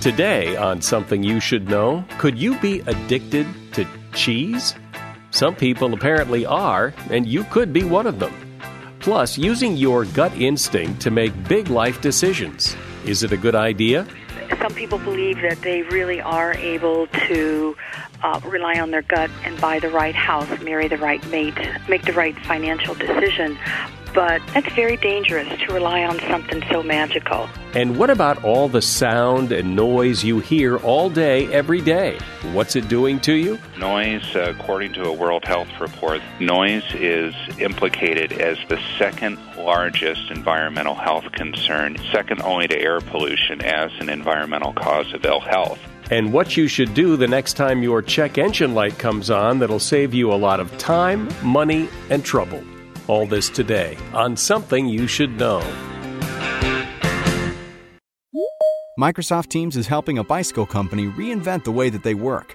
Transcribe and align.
Today, 0.00 0.56
on 0.56 0.80
Something 0.80 1.22
You 1.22 1.40
Should 1.40 1.68
Know, 1.68 2.02
could 2.16 2.38
you 2.38 2.58
be 2.60 2.80
addicted 2.86 3.46
to 3.74 3.86
cheese? 4.14 4.74
Some 5.30 5.54
people 5.54 5.92
apparently 5.92 6.46
are, 6.46 6.94
and 7.10 7.26
you 7.26 7.44
could 7.44 7.70
be 7.70 7.84
one 7.84 8.06
of 8.06 8.18
them. 8.18 8.32
Plus, 9.00 9.36
using 9.36 9.76
your 9.76 10.06
gut 10.06 10.32
instinct 10.40 11.02
to 11.02 11.10
make 11.10 11.46
big 11.46 11.68
life 11.68 12.00
decisions. 12.00 12.74
Is 13.04 13.22
it 13.22 13.32
a 13.32 13.36
good 13.36 13.54
idea? 13.54 14.06
Some 14.58 14.72
people 14.72 14.96
believe 14.96 15.42
that 15.42 15.60
they 15.60 15.82
really 15.82 16.22
are 16.22 16.54
able 16.54 17.06
to 17.28 17.76
uh, 18.22 18.40
rely 18.44 18.80
on 18.80 18.92
their 18.92 19.02
gut 19.02 19.30
and 19.44 19.60
buy 19.60 19.80
the 19.80 19.90
right 19.90 20.14
house, 20.14 20.48
marry 20.62 20.88
the 20.88 20.96
right 20.96 21.24
mate, 21.28 21.58
make 21.90 22.06
the 22.06 22.14
right 22.14 22.38
financial 22.46 22.94
decision 22.94 23.58
but 24.14 24.42
that's 24.48 24.72
very 24.74 24.96
dangerous 24.96 25.48
to 25.60 25.72
rely 25.72 26.04
on 26.04 26.18
something 26.20 26.62
so 26.70 26.82
magical. 26.82 27.48
And 27.74 27.96
what 27.96 28.10
about 28.10 28.42
all 28.44 28.68
the 28.68 28.82
sound 28.82 29.52
and 29.52 29.76
noise 29.76 30.24
you 30.24 30.40
hear 30.40 30.78
all 30.78 31.08
day, 31.08 31.52
every 31.52 31.80
day? 31.80 32.18
What's 32.52 32.76
it 32.76 32.88
doing 32.88 33.20
to 33.20 33.32
you? 33.32 33.58
Noise, 33.78 34.34
uh, 34.34 34.54
according 34.56 34.92
to 34.94 35.04
a 35.04 35.12
World 35.12 35.44
Health 35.44 35.68
Report, 35.80 36.20
noise 36.40 36.84
is 36.94 37.34
implicated 37.58 38.32
as 38.32 38.58
the 38.68 38.80
second 38.98 39.38
largest 39.56 40.30
environmental 40.30 40.94
health 40.94 41.30
concern, 41.32 41.96
second 42.12 42.42
only 42.42 42.66
to 42.68 42.78
air 42.78 43.00
pollution 43.00 43.62
as 43.62 43.92
an 44.00 44.08
environmental 44.08 44.72
cause 44.72 45.12
of 45.12 45.24
ill 45.24 45.40
health 45.40 45.78
and 46.10 46.32
what 46.32 46.56
you 46.56 46.66
should 46.66 46.92
do 46.92 47.16
the 47.16 47.28
next 47.28 47.54
time 47.54 47.82
your 47.82 48.02
check 48.02 48.36
engine 48.36 48.74
light 48.74 48.98
comes 48.98 49.30
on 49.30 49.60
that'll 49.60 49.78
save 49.78 50.12
you 50.12 50.32
a 50.32 50.34
lot 50.34 50.58
of 50.58 50.76
time, 50.76 51.28
money, 51.42 51.88
and 52.10 52.24
trouble. 52.24 52.62
All 53.10 53.26
this 53.26 53.48
today 53.48 53.96
on 54.12 54.36
Something 54.36 54.86
You 54.86 55.08
Should 55.08 55.36
Know. 55.36 55.60
Microsoft 59.00 59.48
Teams 59.48 59.76
is 59.76 59.88
helping 59.88 60.18
a 60.18 60.22
bicycle 60.22 60.64
company 60.64 61.08
reinvent 61.08 61.64
the 61.64 61.72
way 61.72 61.88
that 61.90 62.04
they 62.04 62.14
work. 62.14 62.54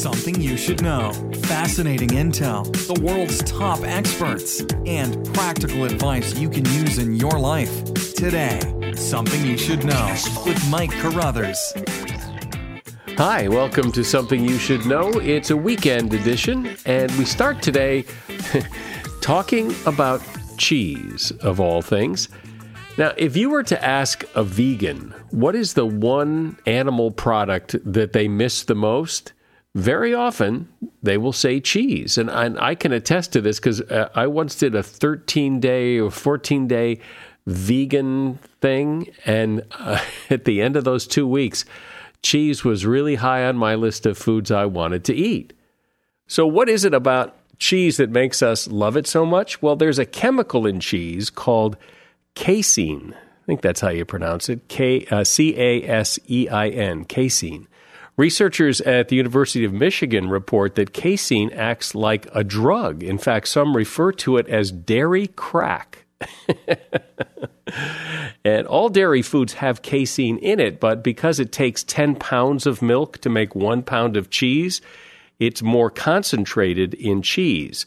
Something 0.00 0.40
you 0.40 0.56
should 0.56 0.80
know. 0.80 1.12
Fascinating 1.42 2.08
intel, 2.08 2.64
the 2.86 2.98
world's 3.02 3.42
top 3.42 3.80
experts, 3.82 4.62
and 4.86 5.22
practical 5.34 5.84
advice 5.84 6.34
you 6.38 6.48
can 6.48 6.64
use 6.70 6.96
in 6.96 7.16
your 7.16 7.38
life. 7.38 7.84
Today, 8.14 8.60
Something 8.94 9.44
You 9.44 9.58
Should 9.58 9.84
Know 9.84 10.16
with 10.46 10.70
Mike 10.70 10.90
Carruthers. 10.92 11.74
Hi, 13.18 13.46
welcome 13.48 13.92
to 13.92 14.02
Something 14.02 14.42
You 14.42 14.56
Should 14.56 14.86
Know. 14.86 15.10
It's 15.20 15.50
a 15.50 15.56
weekend 15.56 16.14
edition, 16.14 16.78
and 16.86 17.12
we 17.18 17.26
start 17.26 17.60
today 17.60 18.06
talking 19.20 19.74
about 19.84 20.22
cheese, 20.56 21.30
of 21.42 21.60
all 21.60 21.82
things. 21.82 22.30
Now, 22.96 23.12
if 23.18 23.36
you 23.36 23.50
were 23.50 23.64
to 23.64 23.84
ask 23.84 24.24
a 24.34 24.44
vegan, 24.44 25.12
what 25.28 25.54
is 25.54 25.74
the 25.74 25.84
one 25.84 26.56
animal 26.64 27.10
product 27.10 27.76
that 27.84 28.14
they 28.14 28.28
miss 28.28 28.62
the 28.62 28.74
most? 28.74 29.34
Very 29.74 30.12
often 30.12 30.68
they 31.02 31.16
will 31.16 31.32
say 31.32 31.60
cheese. 31.60 32.18
And 32.18 32.30
I, 32.30 32.70
I 32.70 32.74
can 32.74 32.92
attest 32.92 33.32
to 33.32 33.40
this 33.40 33.58
because 33.58 33.80
uh, 33.82 34.08
I 34.14 34.26
once 34.26 34.56
did 34.56 34.74
a 34.74 34.82
13 34.82 35.60
day 35.60 35.98
or 35.98 36.10
14 36.10 36.66
day 36.66 37.00
vegan 37.46 38.38
thing. 38.60 39.08
And 39.24 39.64
uh, 39.72 40.04
at 40.30 40.44
the 40.44 40.60
end 40.60 40.76
of 40.76 40.84
those 40.84 41.06
two 41.06 41.26
weeks, 41.26 41.64
cheese 42.22 42.64
was 42.64 42.86
really 42.86 43.16
high 43.16 43.44
on 43.44 43.56
my 43.56 43.74
list 43.74 44.06
of 44.06 44.18
foods 44.18 44.50
I 44.50 44.66
wanted 44.66 45.04
to 45.04 45.14
eat. 45.14 45.52
So, 46.26 46.46
what 46.46 46.68
is 46.68 46.84
it 46.84 46.94
about 46.94 47.36
cheese 47.58 47.96
that 47.96 48.10
makes 48.10 48.42
us 48.42 48.68
love 48.68 48.96
it 48.96 49.06
so 49.06 49.26
much? 49.26 49.60
Well, 49.60 49.76
there's 49.76 49.98
a 49.98 50.06
chemical 50.06 50.66
in 50.66 50.80
cheese 50.80 51.28
called 51.28 51.76
casein. 52.34 53.14
I 53.14 53.46
think 53.46 53.62
that's 53.62 53.80
how 53.80 53.88
you 53.88 54.04
pronounce 54.04 54.48
it. 54.48 54.68
K 54.68 55.06
uh, 55.10 55.24
C 55.24 55.56
A 55.58 55.82
S 55.82 56.18
E 56.28 56.48
I 56.48 56.68
N. 56.68 57.04
Casein. 57.04 57.66
Researchers 58.16 58.80
at 58.82 59.08
the 59.08 59.16
University 59.16 59.64
of 59.64 59.72
Michigan 59.72 60.28
report 60.28 60.74
that 60.74 60.92
casein 60.92 61.50
acts 61.52 61.94
like 61.94 62.28
a 62.34 62.44
drug. 62.44 63.02
In 63.02 63.18
fact, 63.18 63.48
some 63.48 63.76
refer 63.76 64.12
to 64.12 64.36
it 64.36 64.48
as 64.48 64.70
dairy 64.70 65.28
crack. 65.28 66.04
and 68.44 68.66
all 68.66 68.88
dairy 68.88 69.22
foods 69.22 69.54
have 69.54 69.82
casein 69.82 70.38
in 70.38 70.60
it, 70.60 70.80
but 70.80 71.02
because 71.02 71.40
it 71.40 71.52
takes 71.52 71.82
10 71.84 72.16
pounds 72.16 72.66
of 72.66 72.82
milk 72.82 73.18
to 73.18 73.30
make 73.30 73.54
one 73.54 73.82
pound 73.82 74.16
of 74.16 74.30
cheese, 74.30 74.80
it's 75.38 75.62
more 75.62 75.90
concentrated 75.90 76.94
in 76.94 77.22
cheese. 77.22 77.86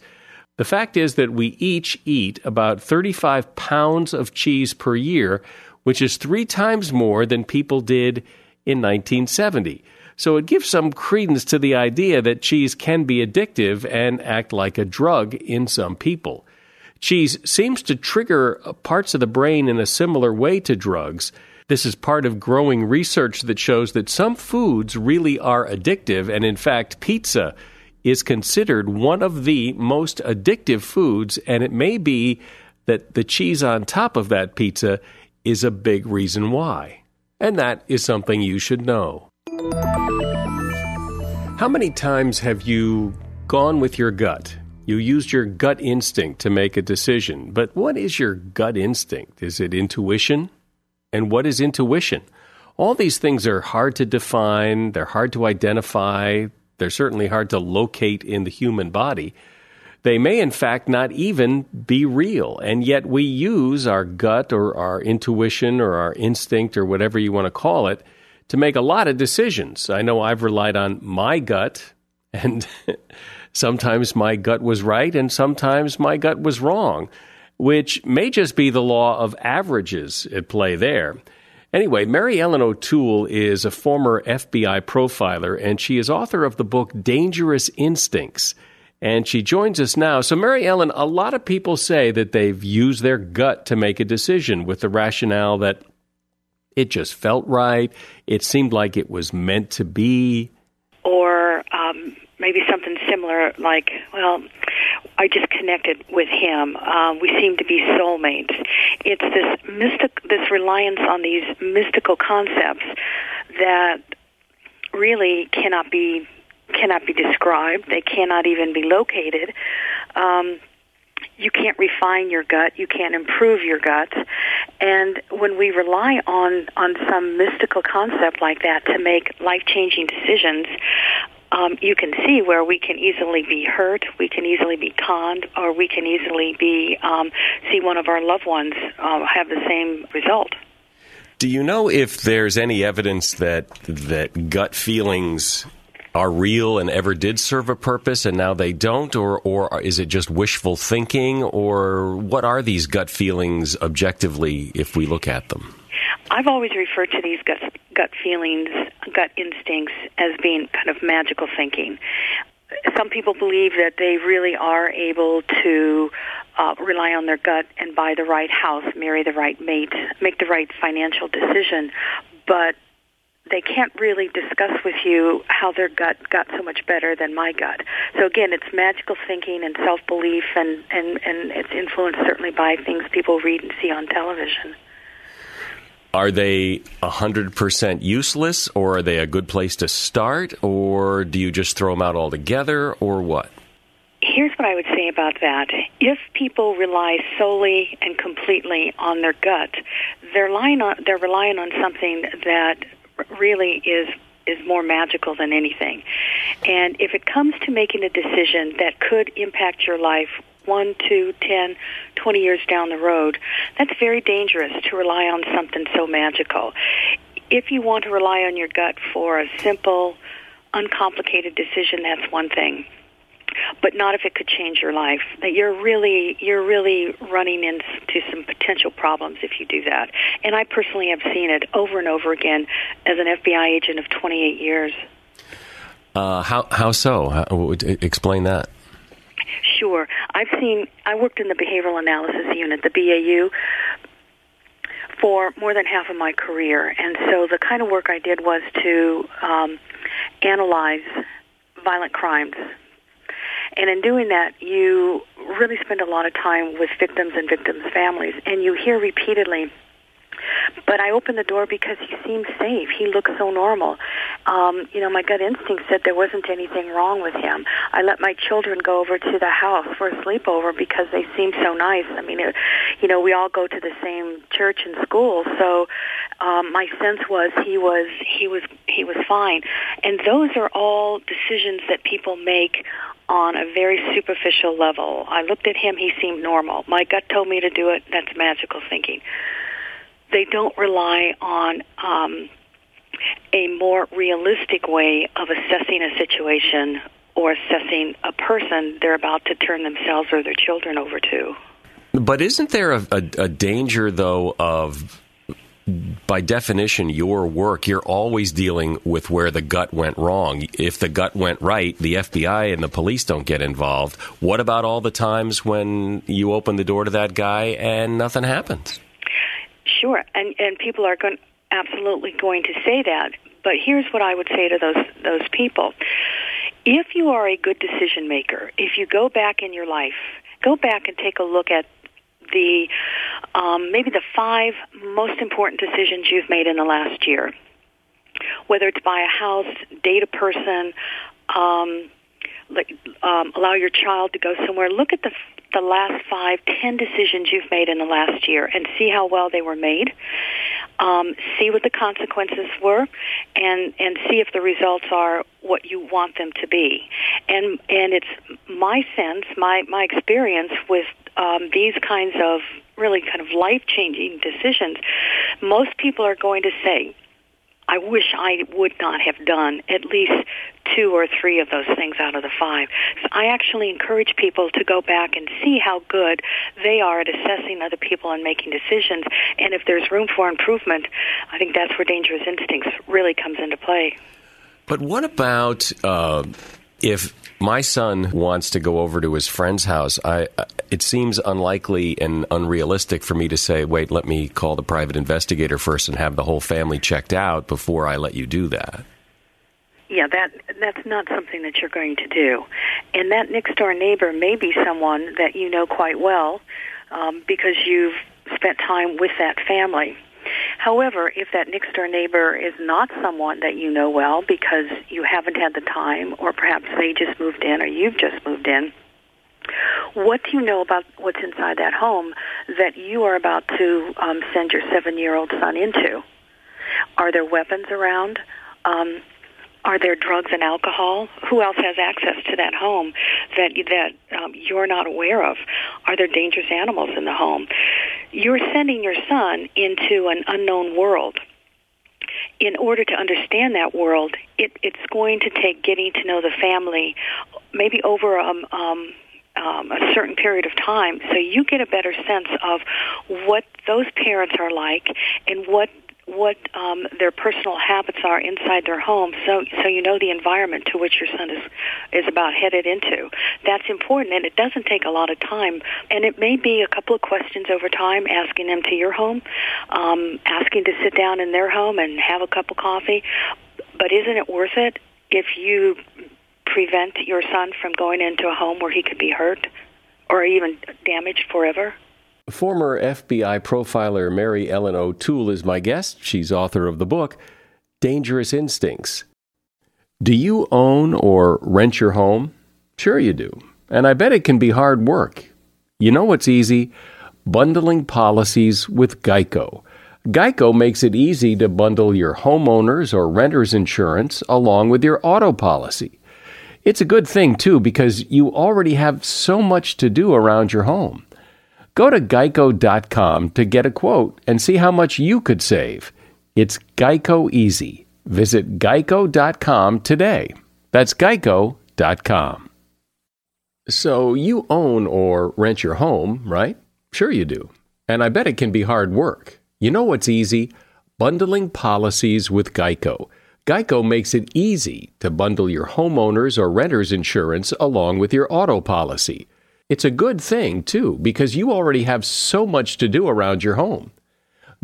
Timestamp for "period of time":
450.35-451.19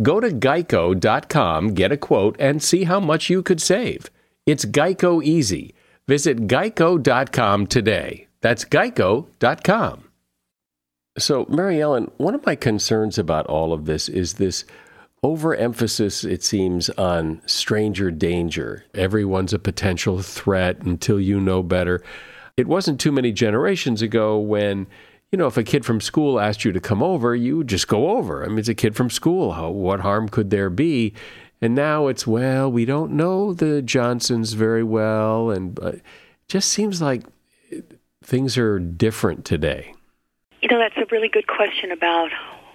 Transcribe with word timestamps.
Go 0.03 0.19
to 0.19 0.29
geico.com, 0.29 1.73
get 1.73 1.91
a 1.91 1.97
quote, 1.97 2.35
and 2.37 2.61
see 2.61 2.83
how 2.83 2.99
much 2.99 3.27
you 3.27 3.41
could 3.41 3.59
save. 3.59 4.11
It's 4.45 4.65
Geico 4.65 5.23
Easy. 5.23 5.73
Visit 6.07 6.47
geico.com 6.47 7.65
today. 7.65 8.27
That's 8.41 8.63
geico.com. 8.65 10.03
So, 11.17 11.47
Mary 11.49 11.81
Ellen, 11.81 12.11
one 12.17 12.35
of 12.35 12.45
my 12.45 12.53
concerns 12.53 13.17
about 13.17 13.47
all 13.47 13.73
of 13.73 13.85
this 13.85 14.09
is 14.09 14.33
this 14.33 14.63
overemphasis, 15.23 16.23
it 16.23 16.43
seems, 16.43 16.91
on 16.91 17.41
stranger 17.47 18.11
danger. 18.11 18.85
Everyone's 18.93 19.53
a 19.53 19.59
potential 19.59 20.21
threat 20.21 20.83
until 20.83 21.19
you 21.19 21.39
know 21.39 21.63
better. 21.63 22.03
It 22.59 22.67
wasn't 22.67 22.99
too 22.99 23.13
many 23.13 23.31
generations 23.31 24.01
ago 24.01 24.37
when, 24.37 24.85
you 25.31 25.37
know, 25.37 25.47
if 25.47 25.55
a 25.55 25.63
kid 25.63 25.85
from 25.85 26.01
school 26.01 26.41
asked 26.41 26.65
you 26.65 26.73
to 26.73 26.81
come 26.81 27.01
over, 27.01 27.33
you 27.33 27.63
just 27.63 27.87
go 27.87 28.09
over. 28.17 28.43
I 28.43 28.49
mean, 28.49 28.59
it's 28.59 28.67
a 28.67 28.75
kid 28.75 28.97
from 28.97 29.09
school. 29.09 29.53
How, 29.53 29.69
what 29.69 30.01
harm 30.01 30.27
could 30.27 30.49
there 30.49 30.69
be? 30.69 31.13
And 31.61 31.73
now 31.73 32.07
it's, 32.07 32.27
well, 32.27 32.69
we 32.69 32.83
don't 32.83 33.13
know 33.13 33.53
the 33.53 33.81
Johnsons 33.81 34.51
very 34.53 34.83
well. 34.83 35.51
And 35.51 35.79
uh, 35.79 35.93
just 36.49 36.67
seems 36.67 37.01
like 37.01 37.23
things 38.21 38.57
are 38.57 38.77
different 38.77 39.45
today. 39.45 39.93
You 40.61 40.67
know, 40.67 40.79
that's 40.79 40.97
a 40.97 41.05
really 41.13 41.29
good 41.29 41.47
question 41.47 41.93
about 41.93 42.29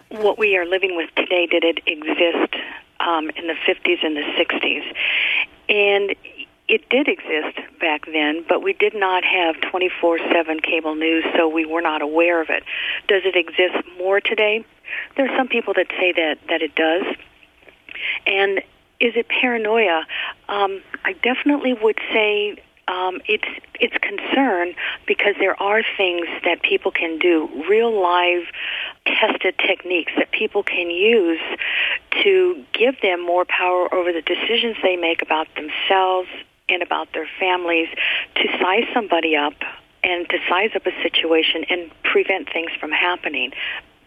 what 0.09 0.39
we 0.39 0.57
are 0.57 0.65
living 0.65 0.97
with 0.97 1.11
today. 1.15 1.47
Did 1.47 1.63
it 1.63 1.81
exist 1.87 2.55
um, 3.01 3.29
in 3.37 3.49
the 3.49 3.57
50s 3.69 4.03
and 4.03 4.17
the 4.17 4.23
60s? 4.23 4.95
And 5.69 6.15
it 6.69 6.89
did 6.89 7.09
exist 7.09 7.59
back 7.81 8.07
then, 8.07 8.45
but 8.49 8.63
we 8.63 8.73
did 8.73 8.95
not 8.95 9.25
have 9.25 9.57
24/7 9.57 10.61
cable 10.61 10.95
news, 10.95 11.25
so 11.37 11.47
we 11.47 11.65
were 11.65 11.83
not 11.83 12.01
aware 12.01 12.41
of 12.41 12.49
it. 12.49 12.65
Does 13.07 13.23
it 13.25 13.37
exist 13.37 13.77
more 13.99 14.21
today? 14.21 14.65
There 15.17 15.27
are 15.31 15.37
some 15.37 15.49
people 15.49 15.75
that 15.75 15.89
say 15.99 16.13
that 16.13 16.39
that 16.49 16.63
it 16.63 16.75
does. 16.75 17.05
And 18.27 18.59
is 19.01 19.15
it 19.17 19.29
paranoia? 19.29 20.07
Um, 20.49 20.83
I 21.05 21.13
definitely 21.13 21.75
would 21.75 21.99
say 22.13 22.57
um, 22.89 23.21
it's 23.27 23.49
it's 23.81 23.97
concern 23.99 24.75
because 25.07 25.35
there 25.39 25.61
are 25.61 25.83
things 25.97 26.27
that 26.45 26.63
people 26.63 26.91
can 26.91 27.19
do, 27.19 27.49
real 27.69 27.93
live 27.93 28.45
tested 29.07 29.59
techniques 29.59 30.13
that 30.17 30.31
people 30.33 30.63
can 30.63 30.91
use 30.91 31.41
to 32.23 32.65
give 32.73 33.01
them 33.03 33.21
more 33.21 33.45
power 33.45 33.93
over 33.95 34.13
the 34.13 34.23
decisions 34.23 34.77
they 34.83 34.97
make 34.97 35.21
about 35.21 35.49
themselves 35.57 36.29
and 36.69 36.83
about 36.83 37.13
their 37.13 37.29
families 37.39 37.89
to 38.37 38.49
size 38.61 38.85
somebody 38.93 39.37
up 39.37 39.55
and 40.03 40.29
to 40.29 40.39
size 40.49 40.71
up 40.75 40.87
a 40.87 41.03
situation 41.03 41.65
and 41.69 41.91
prevent 42.03 42.53
things 42.53 42.71
from 42.79 42.91
happening. 42.91 43.53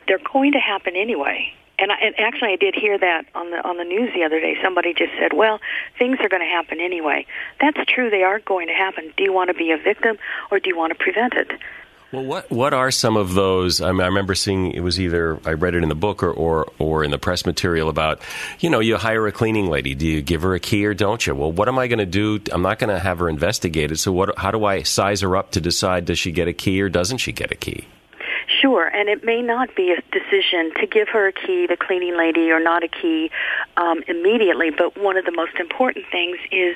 They're 0.08 0.20
going 0.34 0.54
to 0.54 0.60
happen 0.60 0.96
anyway. 0.96 1.54
And, 1.80 1.92
I, 1.92 1.96
and 1.98 2.20
actually, 2.20 2.54
I 2.54 2.56
did 2.56 2.74
hear 2.74 2.98
that 2.98 3.26
on 3.36 3.52
the 3.52 3.58
on 3.68 3.78
the 3.78 3.84
news 3.84 4.12
the 4.16 4.24
other 4.24 4.40
day. 4.40 4.56
Somebody 4.64 4.96
just 4.96 5.12
said, 5.20 5.34
"Well, 5.34 5.60
things 6.00 6.18
are 6.22 6.30
going 6.30 6.42
to 6.42 6.48
happen 6.48 6.80
anyway." 6.80 7.28
That's 7.62 7.78
true; 7.88 8.10
they 8.10 8.24
are 8.24 8.40
going 8.40 8.66
to 8.68 8.74
happen. 8.74 9.14
Do 9.16 9.24
you 9.24 9.32
want 9.32 9.50
to 9.50 9.54
be 9.54 9.72
a 9.72 9.78
victim, 9.78 10.18
or 10.50 10.60
do 10.60 10.72
you 10.72 10.78
want 10.78 10.98
to 10.98 10.98
prevent 10.98 11.34
it? 11.34 11.52
Well, 12.12 12.24
what 12.24 12.50
what 12.50 12.74
are 12.74 12.90
some 12.90 13.18
of 13.18 13.34
those? 13.34 13.82
I, 13.82 13.92
mean, 13.92 14.00
I 14.00 14.06
remember 14.06 14.34
seeing 14.34 14.72
it 14.72 14.80
was 14.80 14.98
either 14.98 15.40
I 15.46 15.54
read 15.54 15.76
it 15.76 15.84
in 15.84 15.90
the 15.90 15.96
book 15.96 16.24
or, 16.24 16.32
or 16.32 16.72
or 16.80 17.04
in 17.04 17.12
the 17.12 17.18
press 17.18 17.46
material 17.46 17.90
about, 17.90 18.22
you 18.60 18.70
know, 18.70 18.80
you 18.80 18.96
hire 18.96 19.28
a 19.28 19.32
cleaning 19.34 19.68
lady. 19.68 19.94
Do 19.94 20.08
you 20.08 20.22
give 20.22 20.44
her 20.44 20.56
a 20.56 20.60
key 20.60 20.86
or 20.86 20.94
don't 20.94 21.26
you? 21.28 21.36
Well, 21.36 21.52
what 21.52 21.68
am 21.68 21.78
I 21.78 21.88
going 21.88 22.00
to 22.00 22.06
do? 22.06 22.40
I'm 22.54 22.62
not 22.62 22.80
going 22.80 22.92
to 22.92 23.00
have 23.00 23.20
her 23.20 23.28
investigated. 23.28 24.00
So, 24.00 24.14
what? 24.14 24.38
How 24.38 24.52
do 24.52 24.64
I 24.64 24.84
size 24.84 25.20
her 25.20 25.36
up 25.36 25.52
to 25.52 25.62
decide 25.62 26.06
does 26.06 26.18
she 26.18 26.32
get 26.32 26.48
a 26.48 26.54
key 26.54 26.82
or 26.82 26.88
doesn't 26.88 27.18
she 27.18 27.34
get 27.34 27.52
a 27.52 27.56
key? 27.56 27.88
Sure, 28.62 28.88
and 28.88 29.10
it 29.10 29.24
may 29.24 29.42
not 29.42 29.76
be 29.76 29.92
a 29.92 30.02
decision 30.12 30.72
to 30.80 30.88
give 30.88 31.10
her 31.10 31.28
a 31.28 31.32
key, 31.32 31.68
the 31.68 31.78
cleaning 31.78 32.18
lady, 32.18 32.50
or 32.52 32.60
not 32.60 32.84
a 32.84 32.88
key 32.88 33.30
um, 33.76 34.04
immediately, 34.08 34.72
but 34.72 34.98
one 34.98 35.18
of 35.18 35.26
the 35.26 35.32
most 35.32 35.56
important 35.60 36.06
things 36.12 36.38
is 36.52 36.76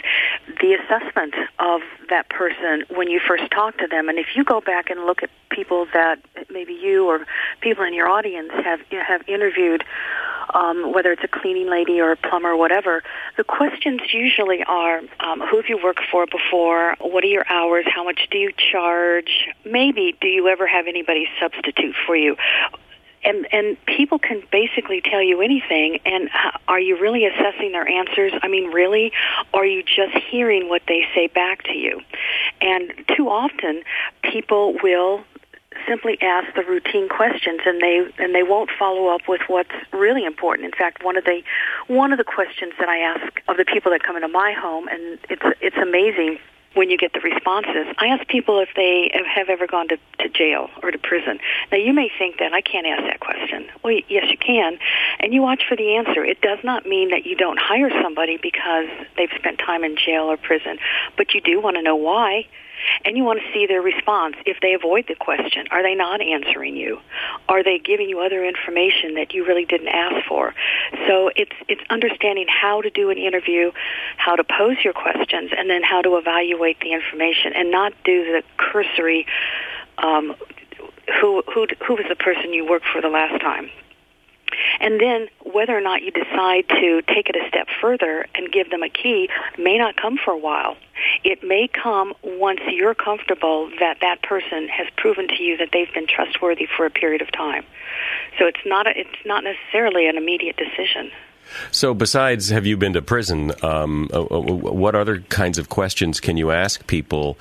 the 0.62 0.74
assessment 0.74 1.34
of 1.60 1.82
that 2.10 2.30
person 2.30 2.84
when 2.90 3.10
you 3.10 3.20
first 3.26 3.50
talk 3.52 3.78
to 3.78 3.88
them. 3.88 4.10
And 4.10 4.20
if 4.20 4.28
you 4.36 4.44
go 4.44 4.62
back 4.62 4.90
and 4.90 5.06
look 5.06 5.24
at 5.24 5.30
people 5.50 5.88
that 5.94 6.20
maybe 6.50 6.74
you 6.74 7.08
or 7.08 7.26
people 7.62 7.84
in 7.84 7.94
your 7.94 8.08
audience 8.08 8.52
have 8.64 8.80
have 8.92 9.28
interviewed 9.28 9.84
um, 10.54 10.92
whether 10.94 11.12
it's 11.12 11.24
a 11.24 11.28
cleaning 11.28 11.70
lady 11.70 12.02
or 12.02 12.12
a 12.12 12.16
plumber 12.16 12.52
or 12.52 12.58
whatever, 12.58 13.04
the 13.38 13.44
questions 13.44 14.02
usually 14.12 14.64
are 14.64 15.00
um, 15.20 15.40
who 15.40 15.58
have 15.58 15.66
you 15.70 15.80
worked 15.82 16.04
for 16.12 16.26
before? 16.26 16.96
What 17.00 17.24
are 17.24 17.28
your 17.28 17.46
hours? 17.50 17.86
How 17.88 18.04
much 18.04 18.28
do 18.32 18.38
you 18.38 18.52
charge? 18.52 19.48
Maybe 19.66 20.16
do 20.20 20.28
you 20.28 20.48
ever 20.48 20.68
have 20.68 20.88
anybody 20.88 21.28
substitute 21.40 21.71
for 22.06 22.16
you? 22.16 22.36
and 23.24 23.48
and 23.52 23.78
people 23.86 24.20
can 24.20 24.42
basically 24.52 25.02
tell 25.02 25.22
you 25.22 25.42
anything 25.42 26.00
and 26.06 26.30
are 26.68 26.80
you 26.80 27.00
really 27.00 27.26
assessing 27.26 27.72
their 27.72 27.88
answers 27.88 28.32
i 28.42 28.48
mean 28.48 28.72
really 28.72 29.12
are 29.54 29.66
you 29.66 29.84
just 29.84 30.16
hearing 30.30 30.70
what 30.70 30.82
they 30.88 31.04
say 31.14 31.28
back 31.28 31.64
to 31.64 31.74
you 31.74 32.02
and 32.62 32.92
too 33.16 33.30
often 33.30 33.84
people 34.24 34.76
will 34.82 35.24
simply 35.88 36.18
ask 36.22 36.54
the 36.56 36.64
routine 36.64 37.08
questions 37.10 37.62
and 37.66 37.82
they 37.82 38.06
and 38.18 38.36
they 38.36 38.44
won't 38.44 38.70
follow 38.78 39.08
up 39.08 39.22
with 39.28 39.42
what's 39.48 39.72
really 39.94 40.26
important. 40.26 40.66
In 40.66 40.72
fact, 40.72 41.04
one 41.04 41.18
of 41.18 41.24
the 41.24 41.42
one 41.88 42.12
of 42.12 42.18
the 42.18 42.24
questions 42.24 42.74
that 42.80 42.90
I 42.90 42.98
ask 42.98 43.42
of 43.48 43.58
the 43.58 43.66
people 43.66 43.92
that 43.92 44.04
come 44.04 44.16
into 44.16 44.28
my 44.28 44.54
home 44.54 44.88
and 44.88 45.18
it's 45.30 45.44
it's 45.62 45.78
amazing 45.78 46.40
when 46.74 46.90
you 46.90 46.98
get 46.98 47.14
the 47.14 47.20
responses. 47.20 47.88
I 47.98 48.08
ask 48.08 48.28
people 48.28 48.60
if 48.60 48.70
they 48.76 49.12
have 49.36 49.50
ever 49.50 49.68
gone 49.68 49.90
to, 49.90 49.98
to 50.20 50.30
jail 50.30 50.70
or 50.82 50.92
to 50.92 50.98
prison. 50.98 51.40
Now, 51.72 51.78
you 51.78 51.94
may 51.94 52.10
think 52.18 52.38
that 52.40 52.54
I 52.54 52.62
can't 52.62 52.88
ask 52.88 53.04
that 53.04 53.20
question. 53.20 53.68
Well, 53.84 54.00
yes, 54.08 54.26
you 54.30 54.38
can. 54.38 54.80
And 55.20 55.34
you 55.34 55.42
watch 55.42 55.64
for 55.68 55.76
the 55.76 55.96
answer. 55.96 56.24
It 56.24 56.42
does 56.42 56.60
not 56.64 56.86
mean 56.86 57.10
that 57.10 57.26
you 57.26 57.36
don't 57.36 57.60
hire 57.60 57.90
somebody 58.02 58.38
because 58.38 58.88
they've 59.18 59.32
spent 59.36 59.60
time 59.60 59.84
in 59.84 59.98
jail 59.98 60.24
or 60.24 60.38
prison, 60.38 60.78
but 61.18 61.34
you 61.34 61.42
do 61.42 61.60
want 61.60 61.76
to 61.76 61.82
know 61.82 61.96
why 61.96 62.46
and 63.06 63.18
you 63.18 63.24
want 63.24 63.40
to 63.40 63.54
see 63.54 63.66
their 63.66 63.82
response. 63.82 64.36
If 64.46 64.58
they 64.62 64.74
avoid 64.74 65.06
the 65.08 65.16
question, 65.16 65.68
are 65.72 65.84
they 65.84 65.96
not 65.96 66.22
answering 66.22 66.76
you? 66.76 67.00
Are 67.50 67.64
they 67.64 67.80
giving 67.80 68.10
you 68.10 68.20
other 68.20 68.44
information 68.46 69.16
that 69.16 69.34
you 69.34 69.46
really 69.46 69.66
didn't 69.66 69.90
ask 69.90 70.26
for? 70.28 70.54
So 71.08 71.32
it's 71.36 71.56
it's 71.68 71.82
understanding 71.90 72.48
how 72.48 72.82
to 72.82 72.90
do 72.90 73.10
an 73.10 73.18
interview, 73.18 73.72
how 74.18 74.36
to 74.36 74.44
pose 74.44 74.78
your 74.84 74.94
questions, 74.94 75.52
and 75.58 75.70
then 75.70 75.84
how 75.84 76.02
to 76.02 76.18
evaluate 76.18 76.80
the 76.80 76.94
information, 76.94 77.54
and 77.54 77.72
not 77.72 77.94
do 78.04 78.26
the 78.26 78.44
cursory. 78.58 79.26
Um, 79.98 80.36
who 81.20 81.44
who 81.54 81.68
who 81.86 81.96
was 81.96 82.06
the 82.10 82.16
person 82.16 82.54
you 82.54 82.68
worked 82.68 82.86
for 82.86 83.02
the 83.02 83.10
last 83.10 83.42
time? 83.42 83.70
And 84.80 85.00
then 85.00 85.28
whether 85.44 85.78
or 85.78 85.82
not 85.82 86.02
you 86.04 86.12
decide 86.12 86.68
to 86.70 87.02
take 87.08 87.30
it 87.30 87.36
a 87.36 87.48
step 87.48 87.68
further 87.80 88.26
and 88.36 88.52
give 88.52 88.70
them 88.70 88.84
a 88.84 88.90
key 88.90 89.30
may 89.58 89.78
not 89.78 89.96
come 89.96 90.18
for 90.18 90.32
a 90.32 90.38
while. 90.38 90.76
It 91.24 91.44
may 91.44 91.68
come 91.68 92.14
once 92.24 92.60
you're 92.68 92.96
comfortable 92.96 93.70
that 93.80 93.98
that 94.02 94.22
person 94.22 94.68
has 94.68 94.88
proven 94.98 95.28
to 95.28 95.44
you 95.44 95.58
that 95.58 95.70
they've 95.74 95.92
been 95.94 96.08
trustworthy 96.08 96.68
for 96.78 96.86
a 96.86 96.90
period 96.90 97.22
of 97.22 97.32
time. 97.32 97.66
So 98.40 98.46
it's 98.46 98.66
not 98.66 98.88
a, 98.88 98.92
it's 98.96 99.26
not 99.26 99.44
necessarily 99.44 100.08
an 100.08 100.18
immediate 100.18 100.58
decision. 100.58 101.12
So, 101.72 101.94
besides, 101.94 102.50
have 102.50 102.66
you 102.66 102.78
been 102.78 102.94
to 102.94 103.02
prison? 103.02 103.52
Um, 103.64 104.10
uh, 104.14 104.22
uh, 104.22 104.40
what 104.40 104.96
other 104.96 105.20
kinds 105.22 105.58
of 105.58 105.70
questions 105.70 106.20
can 106.20 106.38
you 106.38 106.52
ask 106.52 106.86
people? 106.88 107.38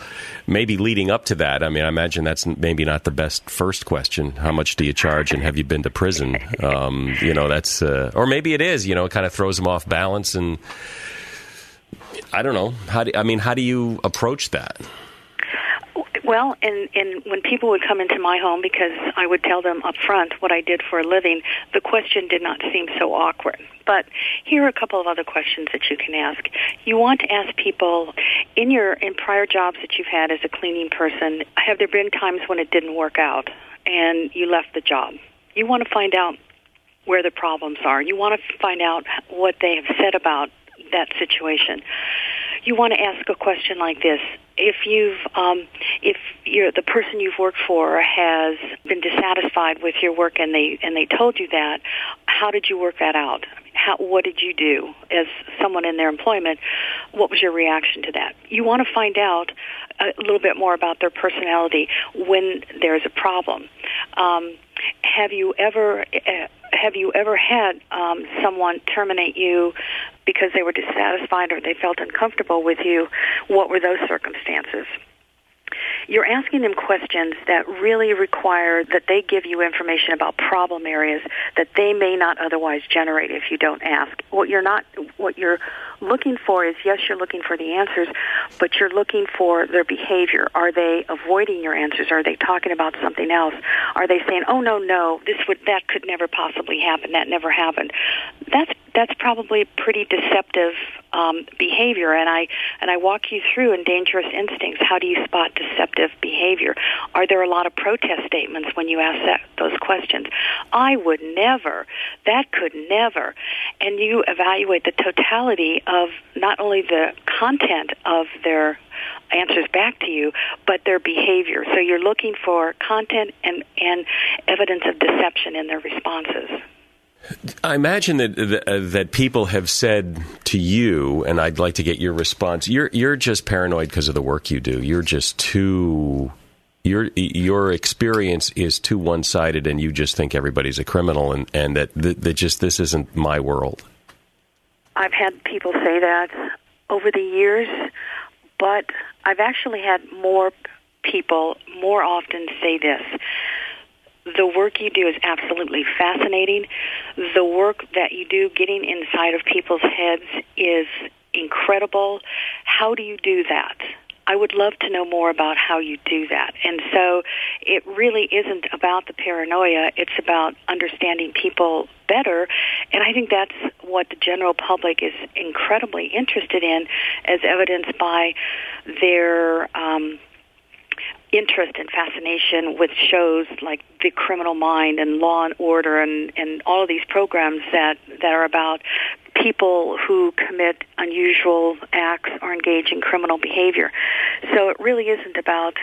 Maybe 0.47 0.77
leading 0.77 1.11
up 1.11 1.25
to 1.27 1.35
that. 1.37 1.63
I 1.63 1.69
mean, 1.69 1.85
I 1.85 1.89
imagine 1.89 2.25
that's 2.25 2.47
maybe 2.47 2.85
not 2.85 3.05
the 3.05 3.11
best 3.11 3.49
first 3.49 3.87
question. 3.87 4.33
How 4.33 4.53
much 4.53 4.77
do 4.77 4.85
you 4.85 4.93
charge, 4.93 5.33
and 5.33 5.43
have 5.43 5.57
you 5.57 5.65
been 5.65 5.83
to 5.83 5.91
prison? 5.91 6.39
Um, 6.63 7.17
you 7.21 7.35
know, 7.35 7.49
that's 7.49 7.83
uh, 7.83 8.13
or 8.15 8.27
maybe 8.27 8.55
it 8.55 8.61
is. 8.61 8.87
You 8.87 8.95
know, 8.95 9.05
it 9.05 9.13
kind 9.13 9.27
of 9.27 9.33
throws 9.33 9.57
them 9.57 9.67
off 9.67 9.89
balance, 9.89 10.35
and 10.35 10.59
I 12.33 12.43
don't 12.43 12.55
know. 12.55 12.71
How 12.89 13.05
do 13.05 13.13
I 13.15 13.23
mean? 13.23 13.39
How 13.39 13.55
do 13.55 13.63
you 13.63 14.01
approach 14.05 14.51
that? 14.51 14.81
Well, 16.31 16.55
and 16.63 16.89
and 16.95 17.25
when 17.27 17.43
people 17.43 17.71
would 17.71 17.83
come 17.83 18.01
into 18.01 18.17
my 18.21 18.39
home 18.39 18.63
because 18.63 18.93
I 19.17 19.27
would 19.27 19.43
tell 19.43 19.63
them 19.63 19.83
up 19.83 19.97
front 19.97 20.35
what 20.39 20.53
I 20.53 20.61
did 20.61 20.81
for 20.89 21.01
a 21.01 21.03
living, 21.03 21.43
the 21.75 21.81
question 21.81 22.29
did 22.29 22.41
not 22.41 22.61
seem 22.73 22.87
so 23.01 23.13
awkward. 23.13 23.59
But 23.85 24.07
here 24.45 24.63
are 24.63 24.69
a 24.69 24.73
couple 24.73 25.01
of 25.01 25.09
other 25.09 25.25
questions 25.25 25.67
that 25.73 25.91
you 25.91 25.97
can 25.97 26.15
ask. 26.15 26.49
You 26.85 26.97
want 26.97 27.19
to 27.23 27.33
ask 27.33 27.57
people 27.57 28.15
in 28.55 28.71
your 28.71 28.93
in 28.93 29.15
prior 29.15 29.45
jobs 29.45 29.79
that 29.81 29.99
you've 29.99 30.07
had 30.07 30.31
as 30.31 30.39
a 30.45 30.49
cleaning 30.49 30.89
person, 30.89 31.43
have 31.57 31.79
there 31.79 31.89
been 31.89 32.13
times 32.13 32.43
when 32.47 32.61
it 32.61 32.71
didn't 32.71 32.95
work 32.95 33.19
out 33.19 33.51
and 33.85 34.31
you 34.33 34.49
left 34.49 34.73
the 34.73 34.81
job? 34.81 35.15
You 35.57 35.67
want 35.67 35.83
to 35.83 35.91
find 35.91 36.15
out 36.15 36.37
where 37.07 37.25
the 37.25 37.33
problems 37.33 37.79
are. 37.85 38.01
You 38.01 38.17
want 38.17 38.41
to 38.41 38.59
find 38.59 38.81
out 38.81 39.05
what 39.31 39.57
they 39.61 39.75
have 39.75 39.97
said 39.97 40.15
about 40.15 40.51
that 40.93 41.09
situation. 41.19 41.83
You 42.65 42.77
want 42.77 42.93
to 42.93 43.01
ask 43.01 43.29
a 43.29 43.35
question 43.35 43.79
like 43.79 44.03
this. 44.03 44.21
If 44.57 44.77
you've 44.85 45.19
um, 45.35 45.67
if 46.03 46.17
you're 46.45 46.71
the 46.73 46.83
person 46.83 47.21
you've 47.21 47.39
worked 47.39 47.59
for 47.67 48.01
has 48.03 48.59
been 48.85 49.01
dissatisfied 49.01 49.83
with 49.83 49.95
your 50.03 50.15
work 50.15 50.39
and 50.39 50.55
they 50.55 50.79
and 50.83 50.95
they 50.95 51.07
told 51.07 51.39
you 51.39 51.49
that 51.49 51.81
how 52.27 52.51
did 52.51 52.67
you 52.69 52.79
work 52.79 52.97
that 53.01 53.17
out? 53.17 53.47
How 53.73 53.97
what 53.97 54.25
did 54.25 54.43
you 54.43 54.53
do 54.53 54.93
as 55.11 55.27
someone 55.61 55.87
in 55.87 55.97
their 55.97 56.11
employment? 56.11 56.59
What 57.13 57.31
was 57.31 57.41
your 57.41 57.53
reaction 57.53 58.03
to 58.03 58.13
that? 58.13 58.35
You 58.49 58.65
want 58.65 58.87
to 58.87 58.93
find 58.93 59.17
out 59.17 59.53
a 60.01 60.13
little 60.19 60.39
bit 60.39 60.57
more 60.57 60.75
about 60.75 61.01
their 61.01 61.11
personality 61.11 61.89
when 62.15 62.63
there's 62.81 63.03
a 63.05 63.11
problem. 63.11 63.69
Um, 64.17 64.57
have 65.03 65.33
you 65.33 65.55
ever 65.59 66.03
uh, 66.03 66.47
have 66.73 66.97
you 66.97 67.13
ever 67.13 67.37
had 67.37 67.81
um, 67.91 68.25
someone 68.43 68.81
terminate 68.81 69.37
you 69.37 69.73
because 70.33 70.51
they 70.55 70.63
were 70.63 70.73
dissatisfied 70.73 71.51
or 71.51 71.61
they 71.61 71.75
felt 71.75 71.99
uncomfortable 71.99 72.63
with 72.63 72.79
you? 72.85 73.09
What 73.49 73.69
were 73.69 73.81
those 73.81 73.99
circumstances? 74.07 74.87
You're 76.09 76.27
asking 76.27 76.63
them 76.63 76.75
questions 76.75 77.35
that 77.47 77.69
really 77.69 78.13
require 78.13 78.85
that 78.85 79.05
they 79.09 79.23
give 79.23 79.47
you 79.47 79.63
information 79.63 80.15
about 80.15 80.37
problem 80.37 80.87
areas 80.87 81.23
that 81.57 81.69
they 81.77 81.93
may 81.93 82.17
not 82.17 82.39
otherwise 82.39 82.83
generate 82.89 83.31
if 83.31 83.51
you 83.51 83.59
don't 83.59 83.83
ask. 83.83 84.23
What 84.31 84.49
you're 84.49 84.63
not 84.63 84.85
what 85.17 85.39
you're 85.39 85.59
looking 86.01 86.37
for 86.37 86.65
is 86.65 86.75
yes, 86.85 86.99
you're 87.09 87.19
looking 87.19 87.43
for 87.43 87.57
the 87.57 87.75
answers, 87.75 88.09
but 88.59 88.77
you're 88.77 88.91
looking 88.91 89.27
for 89.37 89.67
their 89.67 89.85
behavior. 89.85 90.49
Are 90.55 90.73
they 90.73 91.05
avoiding 91.09 91.63
your 91.63 91.75
answers? 91.75 92.09
Are 92.11 92.23
they 92.23 92.37
talking 92.37 92.73
about 92.73 92.95
something 93.03 93.31
else? 93.31 93.55
Are 93.95 94.07
they 94.07 94.21
saying, 94.29 94.45
"Oh 94.49 94.61
no, 94.61 94.79
no, 94.79 95.21
this 95.27 95.37
would 95.49 95.59
that 95.67 95.87
could 95.87 96.07
never 96.07 96.29
possibly 96.29 96.81
happen. 96.81 97.13
That 97.13 97.29
never 97.29 97.51
happened." 97.51 97.93
That's 98.51 98.73
that's 98.95 99.15
probably 99.15 99.67
pretty 99.77 100.05
deceptive 100.05 100.73
um, 101.13 101.47
behavior. 101.59 102.13
And 102.13 102.29
I 102.29 102.49
and 102.81 102.91
I 102.91 102.97
walk 102.97 103.31
you 103.31 103.41
through 103.53 103.75
in 103.75 103.85
dangerous 103.85 104.27
instincts. 104.33 104.81
How 104.81 104.99
do 104.99 105.07
you 105.07 105.25
spot 105.25 105.55
deceptive 105.55 106.11
behavior? 106.21 106.75
Are 107.15 107.27
there 107.27 107.43
a 107.43 107.49
lot 107.49 107.67
of 107.67 107.75
protest 107.77 108.27
statements 108.27 108.71
when 108.75 108.89
you 108.89 109.01
ask 109.01 109.25
that, 109.25 109.41
those 109.59 109.77
questions? 109.81 110.27
I 110.73 110.97
would 110.97 111.21
never. 111.23 111.87
That 112.27 112.53
could 112.53 112.73
never. 112.89 113.35
And 113.81 113.99
you 113.99 114.25
evaluate 114.27 114.85
the 114.85 114.93
totality 114.93 115.83
of 115.87 116.11
not 116.37 116.61
only 116.61 116.83
the 116.83 117.13
content 117.27 117.93
of 118.05 118.27
their 118.45 118.79
answers 119.33 119.67
back 119.73 119.99
to 120.01 120.11
you, 120.11 120.33
but 120.67 120.81
their 120.85 120.99
behavior. 120.99 121.65
So 121.67 121.79
you're 121.79 122.03
looking 122.03 122.35
for 122.45 122.75
content 122.75 123.33
and, 123.45 123.65
and 123.79 124.05
evidence 124.47 124.83
of 124.87 124.99
deception 124.99 125.57
in 125.57 125.67
their 125.67 125.81
responses. 125.81 126.51
I 127.63 127.75
imagine 127.75 128.17
that 128.17 128.65
uh, 128.67 128.79
that 128.91 129.13
people 129.13 129.47
have 129.47 129.71
said 129.71 130.23
to 130.45 130.59
you, 130.59 131.25
and 131.25 131.41
I'd 131.41 131.59
like 131.59 131.75
to 131.75 131.83
get 131.83 131.99
your 131.99 132.13
response. 132.13 132.69
You're 132.69 132.91
you're 132.93 133.17
just 133.17 133.47
paranoid 133.47 133.89
because 133.89 134.09
of 134.09 134.15
the 134.15 134.23
work 134.23 134.51
you 134.51 134.61
do. 134.61 134.83
You're 134.83 135.03
just 135.03 135.39
too 135.39 136.33
your 136.83 137.11
your 137.15 137.73
experience 137.73 138.51
is 138.53 138.79
too 138.79 138.99
one 138.99 139.23
sided, 139.23 139.67
and 139.67 139.81
you 139.81 139.93
just 139.93 140.17
think 140.17 140.35
everybody's 140.35 140.79
a 140.79 140.85
criminal, 140.85 141.33
and 141.33 141.51
and 141.55 141.77
that 141.77 141.91
that 141.95 142.35
just 142.35 142.61
this 142.61 142.81
isn't 142.81 143.15
my 143.15 143.39
world. 143.39 143.83
I've 144.97 145.13
had 145.13 145.43
people 145.45 145.73
say 145.73 146.01
that 146.01 146.29
over 146.89 147.11
the 147.11 147.21
years, 147.21 147.69
but 148.59 148.87
I've 149.25 149.41
actually 149.41 149.83
had 149.83 150.01
more 150.13 150.53
people 151.03 151.57
more 151.81 152.03
often 152.03 152.47
say 152.61 152.79
this 152.79 153.03
the 154.25 154.47
work 154.47 154.81
you 154.81 154.91
do 154.91 155.07
is 155.07 155.17
absolutely 155.23 155.85
fascinating. 155.99 156.67
The 157.35 157.45
work 157.45 157.85
that 157.95 158.13
you 158.13 158.27
do 158.29 158.51
getting 158.51 158.85
inside 158.85 159.35
of 159.35 159.43
people's 159.45 159.83
heads 159.83 160.45
is 160.57 160.87
incredible. 161.33 162.21
How 162.65 162.95
do 162.95 163.03
you 163.03 163.17
do 163.17 163.45
that? 163.45 163.77
I 164.27 164.37
would 164.37 164.55
love 164.55 164.75
to 164.81 164.91
know 164.91 165.05
more 165.05 165.29
about 165.29 165.57
how 165.57 165.81
you 165.81 165.99
do 166.05 166.29
that. 166.29 166.53
And 166.65 166.81
so 166.93 167.23
it 167.63 167.85
really 167.85 168.29
isn't 168.31 168.67
about 168.73 169.07
the 169.07 169.13
paranoia, 169.13 169.91
it's 169.97 170.13
about 170.19 170.55
understanding 170.69 171.33
people 171.33 171.89
better. 172.07 172.47
And 172.93 173.03
I 173.03 173.13
think 173.13 173.31
that's 173.31 173.55
what 173.81 174.09
the 174.09 174.17
general 174.17 174.55
public 174.55 175.03
is 175.03 175.15
incredibly 175.35 176.07
interested 176.07 176.63
in, 176.63 176.87
as 177.25 177.41
evidenced 177.43 177.99
by 177.99 178.35
their. 179.01 179.65
Um, 179.77 180.21
interest 181.33 181.73
and 181.79 181.89
fascination 181.91 182.79
with 182.79 182.91
shows 182.91 183.47
like 183.63 183.85
The 184.03 184.11
Criminal 184.11 184.55
Mind 184.55 184.99
and 184.99 185.19
Law 185.19 185.45
and 185.45 185.55
Order 185.59 186.01
and, 186.01 186.33
and 186.37 186.63
all 186.67 186.83
of 186.83 186.89
these 186.89 187.05
programs 187.09 187.63
that, 187.73 187.99
that 188.23 188.33
are 188.33 188.45
about 188.45 188.83
people 189.35 189.97
who 190.07 190.33
commit 190.33 190.85
unusual 190.99 191.77
acts 191.93 192.31
or 192.43 192.53
engage 192.53 192.93
in 192.93 193.01
criminal 193.01 193.39
behavior. 193.39 193.91
So 194.55 194.69
it 194.69 194.79
really 194.81 195.05
isn't 195.05 195.37
about 195.37 195.75